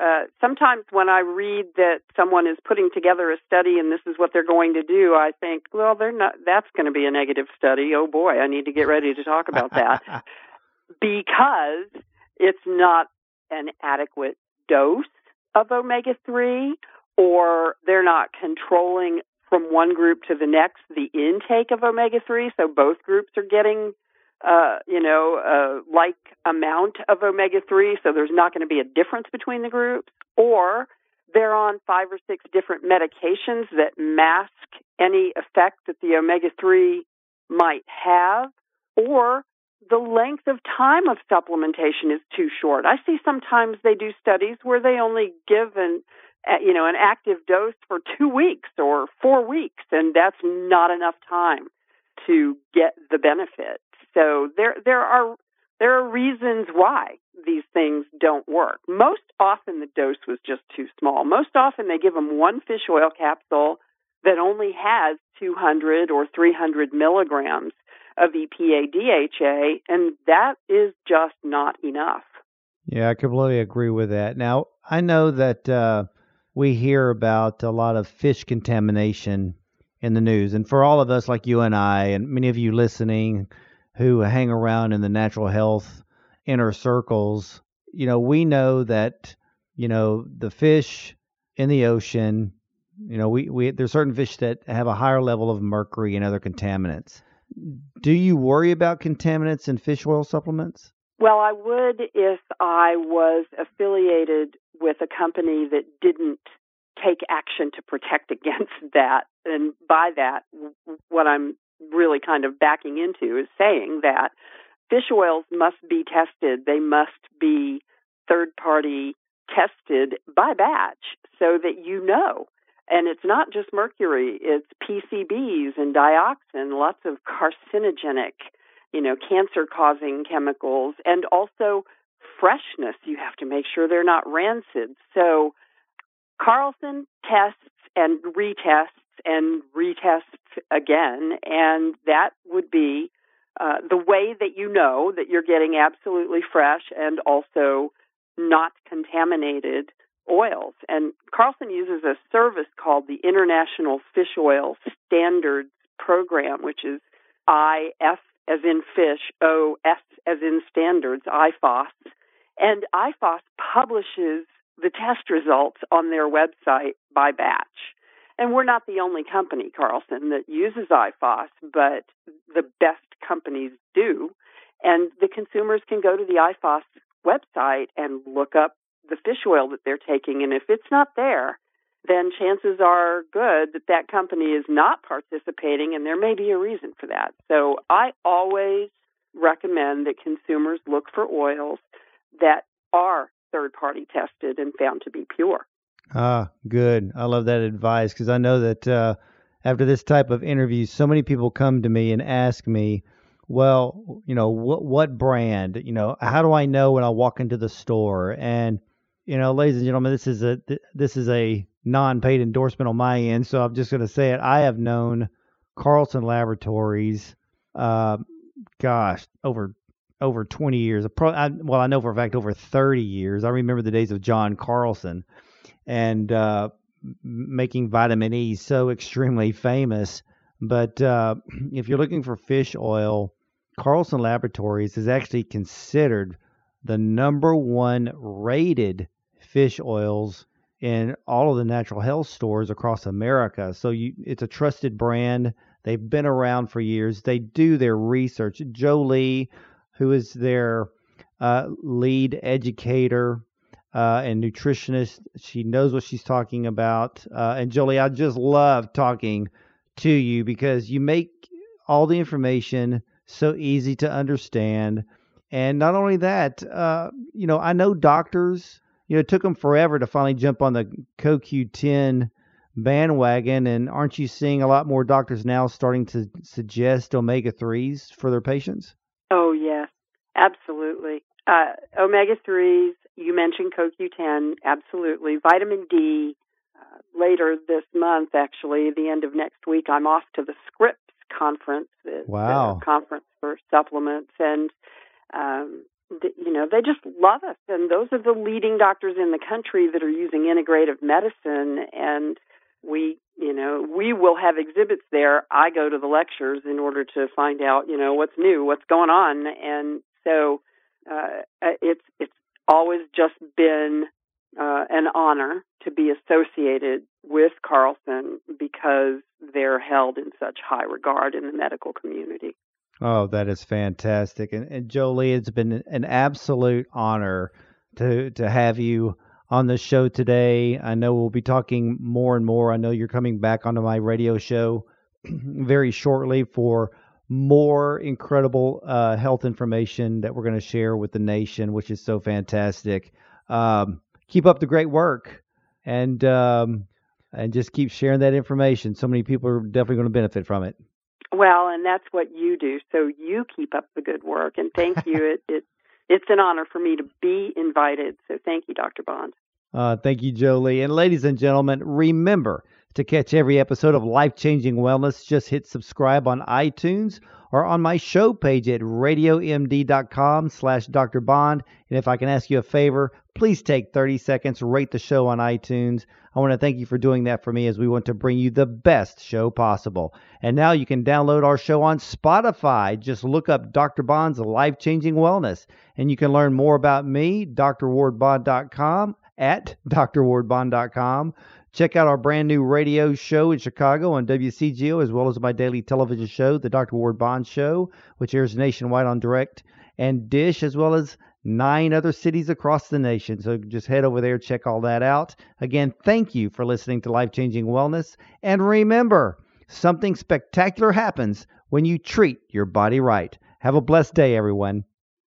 Uh, 0.01 0.27
sometimes 0.39 0.85
when 0.91 1.09
I 1.09 1.19
read 1.19 1.65
that 1.75 1.97
someone 2.15 2.47
is 2.47 2.55
putting 2.65 2.89
together 2.93 3.33
a 3.33 3.37
study 3.45 3.79
and 3.79 3.91
this 3.91 3.99
is 4.07 4.15
what 4.15 4.31
they're 4.31 4.47
going 4.47 4.75
to 4.75 4.81
do, 4.81 5.13
I 5.15 5.31
think, 5.41 5.63
well, 5.73 5.93
they're 5.93 6.17
not. 6.17 6.35
That's 6.45 6.67
going 6.73 6.85
to 6.85 6.93
be 6.93 7.05
a 7.05 7.11
negative 7.11 7.47
study. 7.57 7.91
Oh 7.95 8.07
boy, 8.07 8.39
I 8.39 8.47
need 8.47 8.63
to 8.63 8.71
get 8.71 8.87
ready 8.87 9.13
to 9.13 9.23
talk 9.25 9.49
about 9.49 9.71
that. 9.71 10.23
because 11.01 12.01
it's 12.39 12.59
not 12.65 13.07
an 13.51 13.69
adequate 13.81 14.37
dose 14.67 15.05
of 15.55 15.71
omega 15.71 16.15
3 16.25 16.75
or 17.17 17.75
they're 17.85 18.03
not 18.03 18.29
controlling 18.39 19.21
from 19.49 19.63
one 19.73 19.93
group 19.93 20.23
to 20.27 20.35
the 20.35 20.47
next 20.47 20.81
the 20.95 21.09
intake 21.13 21.71
of 21.71 21.83
omega 21.83 22.19
3 22.25 22.51
so 22.57 22.67
both 22.67 22.97
groups 23.03 23.31
are 23.37 23.43
getting 23.43 23.93
uh, 24.45 24.77
you 24.87 25.01
know, 25.01 25.41
uh, 25.45 25.93
like 25.93 26.15
amount 26.45 26.97
of 27.09 27.21
omega 27.23 27.59
3, 27.67 27.97
so 28.01 28.13
there's 28.13 28.29
not 28.31 28.53
going 28.53 28.61
to 28.61 28.67
be 28.67 28.79
a 28.79 28.83
difference 28.83 29.27
between 29.31 29.63
the 29.63 29.69
groups, 29.69 30.11
or 30.37 30.87
they're 31.33 31.55
on 31.55 31.79
five 31.85 32.07
or 32.11 32.19
six 32.27 32.43
different 32.53 32.83
medications 32.83 33.65
that 33.71 33.91
mask 33.97 34.51
any 34.99 35.33
effect 35.35 35.79
that 35.87 35.97
the 36.01 36.15
omega 36.15 36.49
3 36.59 37.03
might 37.49 37.83
have, 37.85 38.49
or 38.95 39.43
the 39.89 39.97
length 39.97 40.47
of 40.47 40.59
time 40.77 41.07
of 41.07 41.17
supplementation 41.31 42.13
is 42.13 42.21
too 42.35 42.49
short. 42.61 42.85
I 42.85 42.95
see 43.05 43.17
sometimes 43.23 43.77
they 43.83 43.95
do 43.95 44.11
studies 44.19 44.57
where 44.63 44.81
they 44.81 44.99
only 44.99 45.33
give 45.47 45.77
an 45.77 46.03
you 46.61 46.73
know 46.73 46.87
an 46.87 46.95
active 46.97 47.37
dose 47.47 47.73
for 47.87 47.99
2 48.17 48.29
weeks 48.29 48.69
or 48.77 49.07
4 49.21 49.47
weeks 49.47 49.83
and 49.91 50.13
that's 50.13 50.37
not 50.43 50.91
enough 50.91 51.15
time 51.27 51.67
to 52.27 52.57
get 52.73 52.95
the 53.11 53.17
benefit. 53.17 53.81
So 54.13 54.49
there 54.57 54.75
there 54.83 55.01
are 55.01 55.35
there 55.79 55.97
are 55.97 56.09
reasons 56.09 56.67
why 56.73 57.15
these 57.45 57.63
things 57.73 58.05
don't 58.19 58.47
work. 58.47 58.79
Most 58.87 59.21
often 59.39 59.79
the 59.79 59.89
dose 59.95 60.17
was 60.27 60.39
just 60.45 60.61
too 60.75 60.87
small. 60.99 61.23
Most 61.23 61.55
often 61.55 61.87
they 61.87 61.97
give 61.97 62.13
them 62.13 62.37
one 62.37 62.59
fish 62.59 62.81
oil 62.89 63.09
capsule 63.15 63.79
that 64.23 64.37
only 64.37 64.71
has 64.77 65.17
200 65.39 66.11
or 66.11 66.27
300 66.35 66.93
milligrams 66.93 67.71
of 68.19 68.31
EPA 68.31 68.91
DHA, 68.91 69.79
and 69.87 70.13
that 70.27 70.55
is 70.67 70.93
just 71.07 71.35
not 71.43 71.75
enough. 71.83 72.23
Yeah, 72.85 73.09
I 73.09 73.13
completely 73.13 73.59
agree 73.59 73.89
with 73.89 74.09
that. 74.09 74.37
Now, 74.37 74.65
I 74.89 75.01
know 75.01 75.31
that 75.31 75.69
uh, 75.69 76.05
we 76.53 76.73
hear 76.73 77.09
about 77.09 77.63
a 77.63 77.69
lot 77.71 77.95
of 77.95 78.07
fish 78.07 78.43
contamination 78.43 79.55
in 80.01 80.13
the 80.13 80.21
news, 80.21 80.53
and 80.53 80.67
for 80.67 80.83
all 80.83 81.01
of 81.01 81.09
us 81.09 81.27
like 81.27 81.47
you 81.47 81.61
and 81.61 81.75
I, 81.75 82.05
and 82.07 82.29
many 82.29 82.49
of 82.49 82.57
you 82.57 82.71
listening 82.71 83.47
who 83.95 84.19
hang 84.19 84.49
around 84.49 84.93
in 84.93 85.01
the 85.01 85.09
natural 85.09 85.47
health 85.47 86.03
inner 86.45 86.71
circles, 86.71 87.61
you 87.93 88.05
know, 88.05 88.19
we 88.19 88.45
know 88.45 88.83
that, 88.83 89.35
you 89.75 89.87
know, 89.87 90.25
the 90.37 90.49
fish 90.49 91.15
in 91.57 91.69
the 91.69 91.85
ocean, 91.85 92.53
you 93.07 93.17
know, 93.17 93.29
we, 93.29 93.49
we 93.49 93.71
there's 93.71 93.91
certain 93.91 94.13
fish 94.13 94.37
that 94.37 94.63
have 94.67 94.87
a 94.87 94.95
higher 94.95 95.21
level 95.21 95.51
of 95.51 95.61
mercury 95.61 96.15
and 96.15 96.25
other 96.25 96.39
contaminants. 96.39 97.21
Do 98.01 98.11
you 98.11 98.35
worry 98.35 98.71
about 98.71 99.01
contaminants 99.01 99.67
in 99.67 99.77
fish 99.77 100.05
oil 100.05 100.23
supplements? 100.23 100.91
Well, 101.19 101.39
I 101.39 101.51
would 101.51 102.01
if 102.13 102.39
I 102.59 102.95
was 102.95 103.45
affiliated 103.59 104.55
with 104.79 104.97
a 105.01 105.07
company 105.07 105.67
that 105.69 105.83
didn't 106.01 106.39
take 107.03 107.19
action 107.29 107.71
to 107.75 107.81
protect 107.81 108.31
against 108.31 108.93
that. 108.93 109.25
And 109.45 109.73
by 109.87 110.11
that, 110.15 110.43
what 111.09 111.27
I'm 111.27 111.55
really 111.91 112.19
kind 112.19 112.45
of 112.45 112.59
backing 112.59 112.97
into 112.97 113.37
is 113.37 113.47
saying 113.57 114.01
that 114.03 114.31
fish 114.89 115.11
oils 115.11 115.45
must 115.51 115.77
be 115.89 116.03
tested. 116.03 116.65
They 116.65 116.79
must 116.79 117.11
be 117.39 117.81
third 118.27 118.49
party 118.61 119.15
tested 119.49 120.19
by 120.35 120.53
batch 120.53 121.17
so 121.39 121.57
that 121.61 121.85
you 121.85 122.05
know. 122.05 122.45
And 122.89 123.07
it's 123.07 123.23
not 123.23 123.53
just 123.53 123.69
mercury, 123.71 124.39
it's 124.41 124.65
PCBs 124.83 125.77
and 125.77 125.93
dioxin, 125.93 126.77
lots 126.79 126.99
of 127.05 127.17
carcinogenic, 127.23 128.33
you 128.91 129.01
know, 129.01 129.15
cancer 129.15 129.67
causing 129.71 130.23
chemicals, 130.27 130.95
and 131.05 131.25
also 131.25 131.85
freshness. 132.39 132.95
You 133.05 133.17
have 133.17 133.35
to 133.37 133.45
make 133.45 133.65
sure 133.73 133.87
they're 133.87 134.03
not 134.03 134.23
rancid. 134.25 134.95
So 135.13 135.53
Carlson 136.41 137.05
tests 137.29 137.59
and 137.95 138.19
retests 138.23 138.87
and 139.25 139.61
retest 139.75 140.21
again. 140.71 141.33
And 141.45 141.95
that 142.05 142.31
would 142.47 142.71
be 142.71 143.11
uh, 143.59 143.77
the 143.87 143.97
way 143.97 144.35
that 144.39 144.55
you 144.55 144.71
know 144.71 145.11
that 145.15 145.29
you're 145.29 145.43
getting 145.43 145.75
absolutely 145.75 146.39
fresh 146.51 146.83
and 146.97 147.19
also 147.25 147.91
not 148.37 148.71
contaminated 148.87 149.91
oils. 150.31 150.73
And 150.87 151.13
Carlson 151.33 151.69
uses 151.69 152.03
a 152.03 152.15
service 152.31 152.67
called 152.81 153.05
the 153.07 153.19
International 153.23 153.99
Fish 154.13 154.37
Oil 154.37 154.75
Standards 155.05 155.69
Program, 155.97 156.63
which 156.63 156.83
is 156.83 157.01
IF 157.49 158.19
as 158.47 158.59
in 158.63 158.81
fish, 158.95 159.31
O 159.41 159.77
S 159.85 160.01
as 160.25 160.37
in 160.41 160.61
standards, 160.69 161.23
IFOS. 161.27 161.87
And 162.57 162.85
IFOS 162.93 163.39
publishes 163.73 164.45
the 164.81 164.89
test 164.89 165.29
results 165.29 165.81
on 165.91 166.09
their 166.09 166.27
website 166.29 166.93
by 167.13 167.31
batch. 167.31 167.67
And 168.37 168.53
we're 168.53 168.63
not 168.63 168.85
the 168.87 169.01
only 169.01 169.23
company, 169.29 169.69
Carlson, 169.69 170.29
that 170.29 170.45
uses 170.47 170.87
IFOS, 170.89 171.49
but 171.61 172.05
the 172.55 172.63
best 172.79 173.03
companies 173.25 173.71
do. 173.93 174.31
And 174.81 175.11
the 175.19 175.27
consumers 175.27 175.81
can 175.87 176.01
go 176.01 176.15
to 176.15 176.25
the 176.25 176.53
IFOS 176.63 176.83
website 177.25 177.87
and 177.97 178.21
look 178.25 178.55
up 178.55 178.75
the 179.09 179.17
fish 179.23 179.45
oil 179.47 179.69
that 179.69 179.79
they're 179.85 179.97
taking. 179.97 180.43
And 180.43 180.53
if 180.53 180.63
it's 180.69 180.89
not 180.91 181.09
there, 181.15 181.59
then 182.07 182.31
chances 182.37 182.79
are 182.79 183.23
good 183.33 183.73
that 183.73 183.87
that 183.87 184.07
company 184.07 184.45
is 184.45 184.65
not 184.69 185.03
participating, 185.03 185.93
and 185.95 186.05
there 186.05 186.19
may 186.19 186.33
be 186.33 186.49
a 186.51 186.57
reason 186.57 186.93
for 186.99 187.07
that. 187.07 187.33
So 187.49 187.77
I 187.89 188.11
always 188.23 188.89
recommend 189.35 190.07
that 190.07 190.15
consumers 190.21 190.79
look 190.87 191.05
for 191.13 191.27
oils 191.27 191.79
that 192.39 192.61
are 192.93 193.29
third 193.51 193.73
party 193.73 194.07
tested 194.11 194.59
and 194.59 194.73
found 194.79 195.01
to 195.03 195.11
be 195.11 195.25
pure. 195.35 195.65
Ah, 196.13 196.49
good. 196.67 197.11
I 197.15 197.25
love 197.25 197.45
that 197.45 197.61
advice 197.61 198.13
because 198.13 198.29
I 198.29 198.37
know 198.37 198.61
that 198.61 198.87
uh, 198.87 199.15
after 199.63 199.85
this 199.85 200.03
type 200.03 200.29
of 200.31 200.43
interview, 200.43 200.85
so 200.85 201.05
many 201.05 201.21
people 201.21 201.51
come 201.51 201.83
to 201.83 201.89
me 201.89 202.11
and 202.11 202.21
ask 202.21 202.65
me, 202.65 203.03
well, 203.47 204.21
you 204.25 204.35
know, 204.35 204.49
what 204.49 204.83
what 204.83 205.17
brand? 205.17 205.81
You 205.83 205.91
know, 205.91 206.15
how 206.21 206.41
do 206.41 206.53
I 206.53 206.65
know 206.65 206.93
when 206.93 207.03
I 207.03 207.09
walk 207.09 207.39
into 207.39 207.57
the 207.57 207.69
store? 207.69 208.35
And 208.39 208.79
you 209.29 209.37
know, 209.37 209.51
ladies 209.51 209.75
and 209.75 209.85
gentlemen, 209.85 210.11
this 210.11 210.25
is 210.25 210.41
a 210.41 210.59
this 210.95 211.15
is 211.15 211.29
a 211.29 211.63
non-paid 211.85 212.41
endorsement 212.41 212.89
on 212.89 212.95
my 212.95 213.19
end, 213.19 213.45
so 213.45 213.61
I'm 213.61 213.75
just 213.75 213.91
going 213.91 214.01
to 214.01 214.07
say 214.07 214.31
it. 214.31 214.39
I 214.39 214.61
have 214.61 214.79
known 214.79 215.29
Carlson 215.75 216.23
Laboratories, 216.23 217.35
uh, 217.75 218.17
gosh, 218.81 219.27
over 219.43 219.75
over 220.19 220.45
20 220.45 220.79
years. 220.79 221.05
Well, 221.15 221.79
I 221.79 221.85
know 221.85 222.01
for 222.01 222.09
a 222.09 222.15
fact 222.15 222.33
over 222.33 222.53
30 222.53 223.03
years. 223.03 223.43
I 223.43 223.49
remember 223.49 223.83
the 223.83 223.91
days 223.91 224.09
of 224.09 224.19
John 224.19 224.55
Carlson 224.55 225.23
and 225.85 226.31
uh, 226.31 226.69
making 227.21 227.91
vitamin 227.91 228.33
E 228.33 228.55
so 228.55 228.89
extremely 228.89 229.51
famous. 229.51 230.23
But 230.59 230.99
uh, 231.03 231.35
if 231.71 231.87
you're 231.87 231.99
looking 231.99 232.23
for 232.23 232.35
fish 232.35 232.75
oil, 232.75 233.35
Carlson 233.79 234.21
Laboratories 234.21 234.97
is 234.97 235.07
actually 235.07 235.43
considered 235.43 236.35
the 236.83 236.97
number 236.97 237.55
one 237.55 238.11
rated 238.15 239.07
fish 239.51 239.79
oils 239.79 240.45
in 240.79 241.15
all 241.27 241.51
of 241.51 241.57
the 241.57 241.65
natural 241.65 241.99
health 241.99 242.27
stores 242.27 242.69
across 242.69 243.05
America. 243.05 243.73
So 243.73 243.89
you, 243.89 244.13
it's 244.23 244.43
a 244.43 244.47
trusted 244.47 244.97
brand. 244.97 245.53
They've 245.83 246.09
been 246.09 246.25
around 246.25 246.67
for 246.67 246.79
years. 246.79 247.21
They 247.21 247.39
do 247.39 247.77
their 247.77 247.97
research. 247.97 248.61
Jolie, 248.71 249.49
who 249.97 250.11
is 250.11 250.33
their 250.33 250.89
uh, 251.39 251.67
lead 251.81 252.39
educator 252.43 253.41
uh, 253.93 254.21
and 254.23 254.43
nutritionist. 254.43 255.19
She 255.37 255.63
knows 255.63 255.93
what 255.93 256.03
she's 256.03 256.23
talking 256.23 256.67
about. 256.67 257.25
Uh, 257.33 257.55
and 257.57 257.71
Jolie, 257.71 257.99
I 257.99 258.09
just 258.09 258.37
love 258.37 258.93
talking 258.93 259.49
to 259.97 260.09
you 260.09 260.43
because 260.43 260.89
you 260.89 260.99
make 260.99 261.49
all 261.87 262.05
the 262.05 262.19
information 262.19 263.01
so 263.25 263.55
easy 263.55 263.95
to 263.97 264.11
understand. 264.11 265.05
And 265.51 265.79
not 265.79 265.95
only 265.95 266.17
that, 266.17 266.63
uh, 266.63 267.09
you 267.33 267.47
know, 267.47 267.59
I 267.59 267.73
know 267.73 267.93
doctors, 267.95 268.79
you 269.09 269.15
know, 269.15 269.19
it 269.19 269.27
took 269.27 269.41
them 269.41 269.55
forever 269.55 269.99
to 269.99 270.07
finally 270.07 270.35
jump 270.35 270.61
on 270.61 270.73
the 270.73 270.85
CoQ10 271.17 272.29
bandwagon. 272.77 273.67
And 273.67 273.89
aren't 273.89 274.19
you 274.19 274.27
seeing 274.27 274.61
a 274.61 274.67
lot 274.67 274.87
more 274.87 275.03
doctors 275.03 275.45
now 275.45 275.67
starting 275.67 276.05
to 276.07 276.29
suggest 276.43 277.15
omega 277.15 277.51
3s 277.51 278.13
for 278.13 278.31
their 278.31 278.39
patients? 278.39 278.95
Oh, 279.31 279.51
yes, 279.51 279.89
absolutely. 280.35 281.23
Uh, 281.47 281.73
omega 281.99 282.35
3s 282.47 282.91
you 283.15 283.35
mentioned 283.35 283.73
CoQ10, 283.77 284.53
absolutely. 284.63 285.37
Vitamin 285.43 285.87
D, 285.89 286.37
uh, 286.79 287.19
later 287.19 287.57
this 287.67 287.83
month, 287.93 288.29
actually, 288.33 288.91
the 288.95 289.09
end 289.09 289.25
of 289.25 289.35
next 289.35 289.67
week, 289.67 289.87
I'm 289.89 290.07
off 290.07 290.23
to 290.35 290.43
the 290.43 290.53
Scripps 290.67 290.99
conference, 291.37 291.89
the, 292.05 292.23
wow. 292.27 292.79
conference 292.83 293.25
for 293.41 293.57
supplements, 293.69 294.31
and 294.39 294.69
um, 295.33 295.83
you 296.11 296.51
know 296.51 296.67
they 296.69 296.81
just 296.81 296.99
love 297.19 297.43
us, 297.43 297.57
and 297.67 297.89
those 297.89 298.07
are 298.11 298.21
the 298.21 298.31
leading 298.31 298.77
doctors 298.77 299.15
in 299.17 299.31
the 299.31 299.39
country 299.39 299.89
that 299.91 300.03
are 300.03 300.09
using 300.09 300.41
integrative 300.41 301.01
medicine, 301.01 301.85
and 301.93 302.37
we 302.83 303.17
you 303.37 303.53
know 303.53 303.85
we 303.95 304.13
will 304.13 304.35
have 304.35 304.57
exhibits 304.57 305.03
there. 305.11 305.45
I 305.51 305.69
go 305.69 305.89
to 305.89 305.97
the 305.97 306.07
lectures 306.07 306.61
in 306.65 306.79
order 306.79 307.03
to 307.03 307.27
find 307.35 307.61
out 307.61 307.87
you 307.87 307.97
know 307.97 308.13
what's 308.13 308.37
new, 308.37 308.65
what's 308.65 308.85
going 308.89 309.09
on, 309.09 309.45
and 309.47 310.01
so 310.23 310.61
uh, 311.09 311.41
it's 311.81 312.03
it's 312.19 312.33
always 312.67 313.01
just 313.15 313.35
been 313.55 314.05
uh, 314.59 314.85
an 314.89 315.07
honor 315.13 315.63
to 315.83 315.91
be 315.91 316.11
associated 316.11 317.03
with 317.23 317.53
Carlson 317.65 318.39
because 318.57 319.21
they're 319.53 319.79
held 319.79 320.17
in 320.17 320.31
such 320.39 320.59
high 320.67 320.83
regard 320.83 321.35
in 321.35 321.45
the 321.45 321.53
medical 321.53 321.93
community. 321.93 322.55
Oh, 323.01 323.27
that 323.27 323.47
is 323.47 323.63
fantastic. 323.63 324.51
And, 324.51 324.69
and 324.71 324.89
Jolie, 324.89 325.33
it's 325.33 325.49
been 325.49 325.83
an 325.87 326.03
absolute 326.03 326.87
honor 326.91 327.51
to 327.95 328.29
to 328.31 328.49
have 328.49 328.77
you 328.77 329.17
on 329.49 329.67
the 329.67 329.77
show 329.77 330.09
today. 330.09 330.77
I 330.77 330.95
know 330.95 331.13
we'll 331.13 331.29
be 331.29 331.41
talking 331.41 331.97
more 332.01 332.35
and 332.35 332.45
more. 332.45 332.73
I 332.73 332.77
know 332.77 332.91
you're 332.91 333.07
coming 333.07 333.39
back 333.39 333.65
onto 333.65 333.81
my 333.81 333.95
radio 333.95 334.37
show 334.37 334.85
very 335.25 335.91
shortly 335.91 336.43
for 336.43 336.91
more 337.29 337.99
incredible 337.99 338.81
uh, 338.85 339.15
health 339.15 339.45
information 339.45 340.21
that 340.21 340.35
we're 340.35 340.43
going 340.43 340.55
to 340.55 340.61
share 340.61 340.97
with 340.97 341.11
the 341.11 341.19
nation, 341.19 341.73
which 341.73 341.91
is 341.91 342.01
so 342.01 342.19
fantastic. 342.19 343.13
Um, 343.47 344.01
keep 344.27 344.45
up 344.45 344.59
the 344.59 344.65
great 344.65 344.89
work, 344.89 345.43
and 345.85 346.21
um, 346.25 346.87
and 347.31 347.53
just 347.53 347.71
keep 347.71 347.91
sharing 347.91 348.19
that 348.19 348.33
information. 348.33 348.93
So 348.95 349.07
many 349.07 349.23
people 349.23 349.49
are 349.49 349.61
definitely 349.61 349.95
going 349.95 350.07
to 350.07 350.11
benefit 350.11 350.45
from 350.45 350.63
it. 350.63 350.75
Well, 351.35 351.67
and 351.67 351.85
that's 351.85 352.05
what 352.11 352.35
you 352.35 352.57
do. 352.57 352.79
So 352.91 353.07
you 353.07 353.45
keep 353.55 353.75
up 353.75 353.85
the 353.95 354.01
good 354.01 354.23
work, 354.23 354.55
and 354.57 354.71
thank 354.75 354.97
you. 355.05 355.33
it, 355.33 355.43
it 355.47 355.63
it's 356.09 356.25
an 356.29 356.39
honor 356.39 356.65
for 356.69 356.79
me 356.79 356.95
to 356.95 357.03
be 357.21 357.53
invited. 357.55 358.17
So 358.27 358.39
thank 358.43 358.65
you, 358.67 358.73
Dr. 358.73 359.03
Bond. 359.03 359.33
Uh, 359.73 359.95
thank 359.95 360.23
you, 360.23 360.31
Jolie. 360.31 360.81
And 360.81 360.91
ladies 360.91 361.23
and 361.23 361.37
gentlemen, 361.37 361.83
remember 361.83 362.63
to 362.95 363.03
catch 363.03 363.33
every 363.33 363.59
episode 363.59 363.95
of 363.95 364.03
Life 364.03 364.35
Changing 364.35 364.75
Wellness, 364.75 365.25
just 365.25 365.49
hit 365.49 365.67
subscribe 365.67 366.27
on 366.27 366.41
iTunes 366.41 367.19
or 367.51 367.65
on 367.65 367.81
my 367.81 367.97
show 367.97 368.33
page 368.33 368.67
at 368.69 368.81
radiomd.com 368.81 370.49
slash 370.49 370.87
Dr. 370.87 371.21
Bond. 371.21 371.63
And 371.89 371.97
if 371.97 372.07
I 372.07 372.17
can 372.17 372.29
ask 372.29 372.49
you 372.49 372.59
a 372.59 372.63
favor, 372.63 373.11
please 373.35 373.61
take 373.61 373.93
30 373.93 374.17
seconds, 374.17 374.61
rate 374.61 374.91
the 374.91 374.99
show 374.99 375.27
on 375.27 375.39
iTunes. 375.39 376.05
I 376.35 376.39
want 376.39 376.51
to 376.51 376.57
thank 376.57 376.77
you 376.77 376.85
for 376.85 376.97
doing 376.97 377.23
that 377.23 377.43
for 377.43 377.51
me 377.51 377.67
as 377.67 377.79
we 377.79 377.87
want 377.87 378.05
to 378.05 378.13
bring 378.13 378.37
you 378.37 378.51
the 378.51 378.65
best 378.65 379.23
show 379.23 379.49
possible. 379.49 380.13
And 380.41 380.55
now 380.55 380.71
you 380.73 380.85
can 380.85 381.03
download 381.03 381.43
our 381.43 381.57
show 381.57 381.81
on 381.81 381.97
Spotify. 381.97 382.99
Just 382.99 383.23
look 383.23 383.49
up 383.49 383.71
Dr. 383.71 384.03
Bond's 384.03 384.39
Life 384.39 384.77
Changing 384.77 385.15
Wellness. 385.15 385.65
And 385.97 386.11
you 386.11 386.17
can 386.17 386.31
learn 386.31 386.53
more 386.53 386.75
about 386.75 387.05
me, 387.05 387.45
drwardbond.com, 387.45 389.15
at 389.39 389.75
drwardbond.com. 389.89 391.33
Check 391.71 391.95
out 391.95 392.07
our 392.07 392.17
brand 392.17 392.47
new 392.47 392.63
radio 392.63 393.13
show 393.13 393.51
in 393.51 393.59
Chicago 393.59 394.13
on 394.13 394.25
WCGO, 394.25 395.03
as 395.03 395.11
well 395.11 395.29
as 395.29 395.39
my 395.39 395.51
daily 395.51 395.81
television 395.83 396.25
show, 396.25 396.57
The 396.57 396.69
Dr. 396.69 396.95
Ward 396.95 397.17
Bond 397.17 397.45
Show, 397.45 397.91
which 398.17 398.33
airs 398.33 398.57
nationwide 398.57 399.05
on 399.05 399.19
direct 399.19 399.63
and 399.97 400.29
dish, 400.29 400.63
as 400.63 400.75
well 400.75 400.95
as 400.95 401.17
nine 401.43 401.93
other 401.93 402.11
cities 402.11 402.49
across 402.49 402.87
the 402.87 402.97
nation. 402.97 403.39
So 403.41 403.57
just 403.57 403.87
head 403.87 404.03
over 404.03 404.19
there, 404.19 404.39
check 404.39 404.65
all 404.65 404.81
that 404.81 405.03
out. 405.03 405.35
Again, 405.61 405.93
thank 406.03 406.33
you 406.33 406.49
for 406.49 406.65
listening 406.65 407.01
to 407.01 407.11
Life 407.11 407.31
Changing 407.31 407.65
Wellness. 407.65 408.15
And 408.41 408.67
remember, 408.67 409.37
something 409.67 410.15
spectacular 410.15 410.91
happens 410.91 411.45
when 411.69 411.85
you 411.85 411.99
treat 411.99 412.39
your 412.49 412.65
body 412.65 412.99
right. 412.99 413.37
Have 413.59 413.75
a 413.75 413.81
blessed 413.81 414.15
day, 414.15 414.35
everyone. 414.35 414.85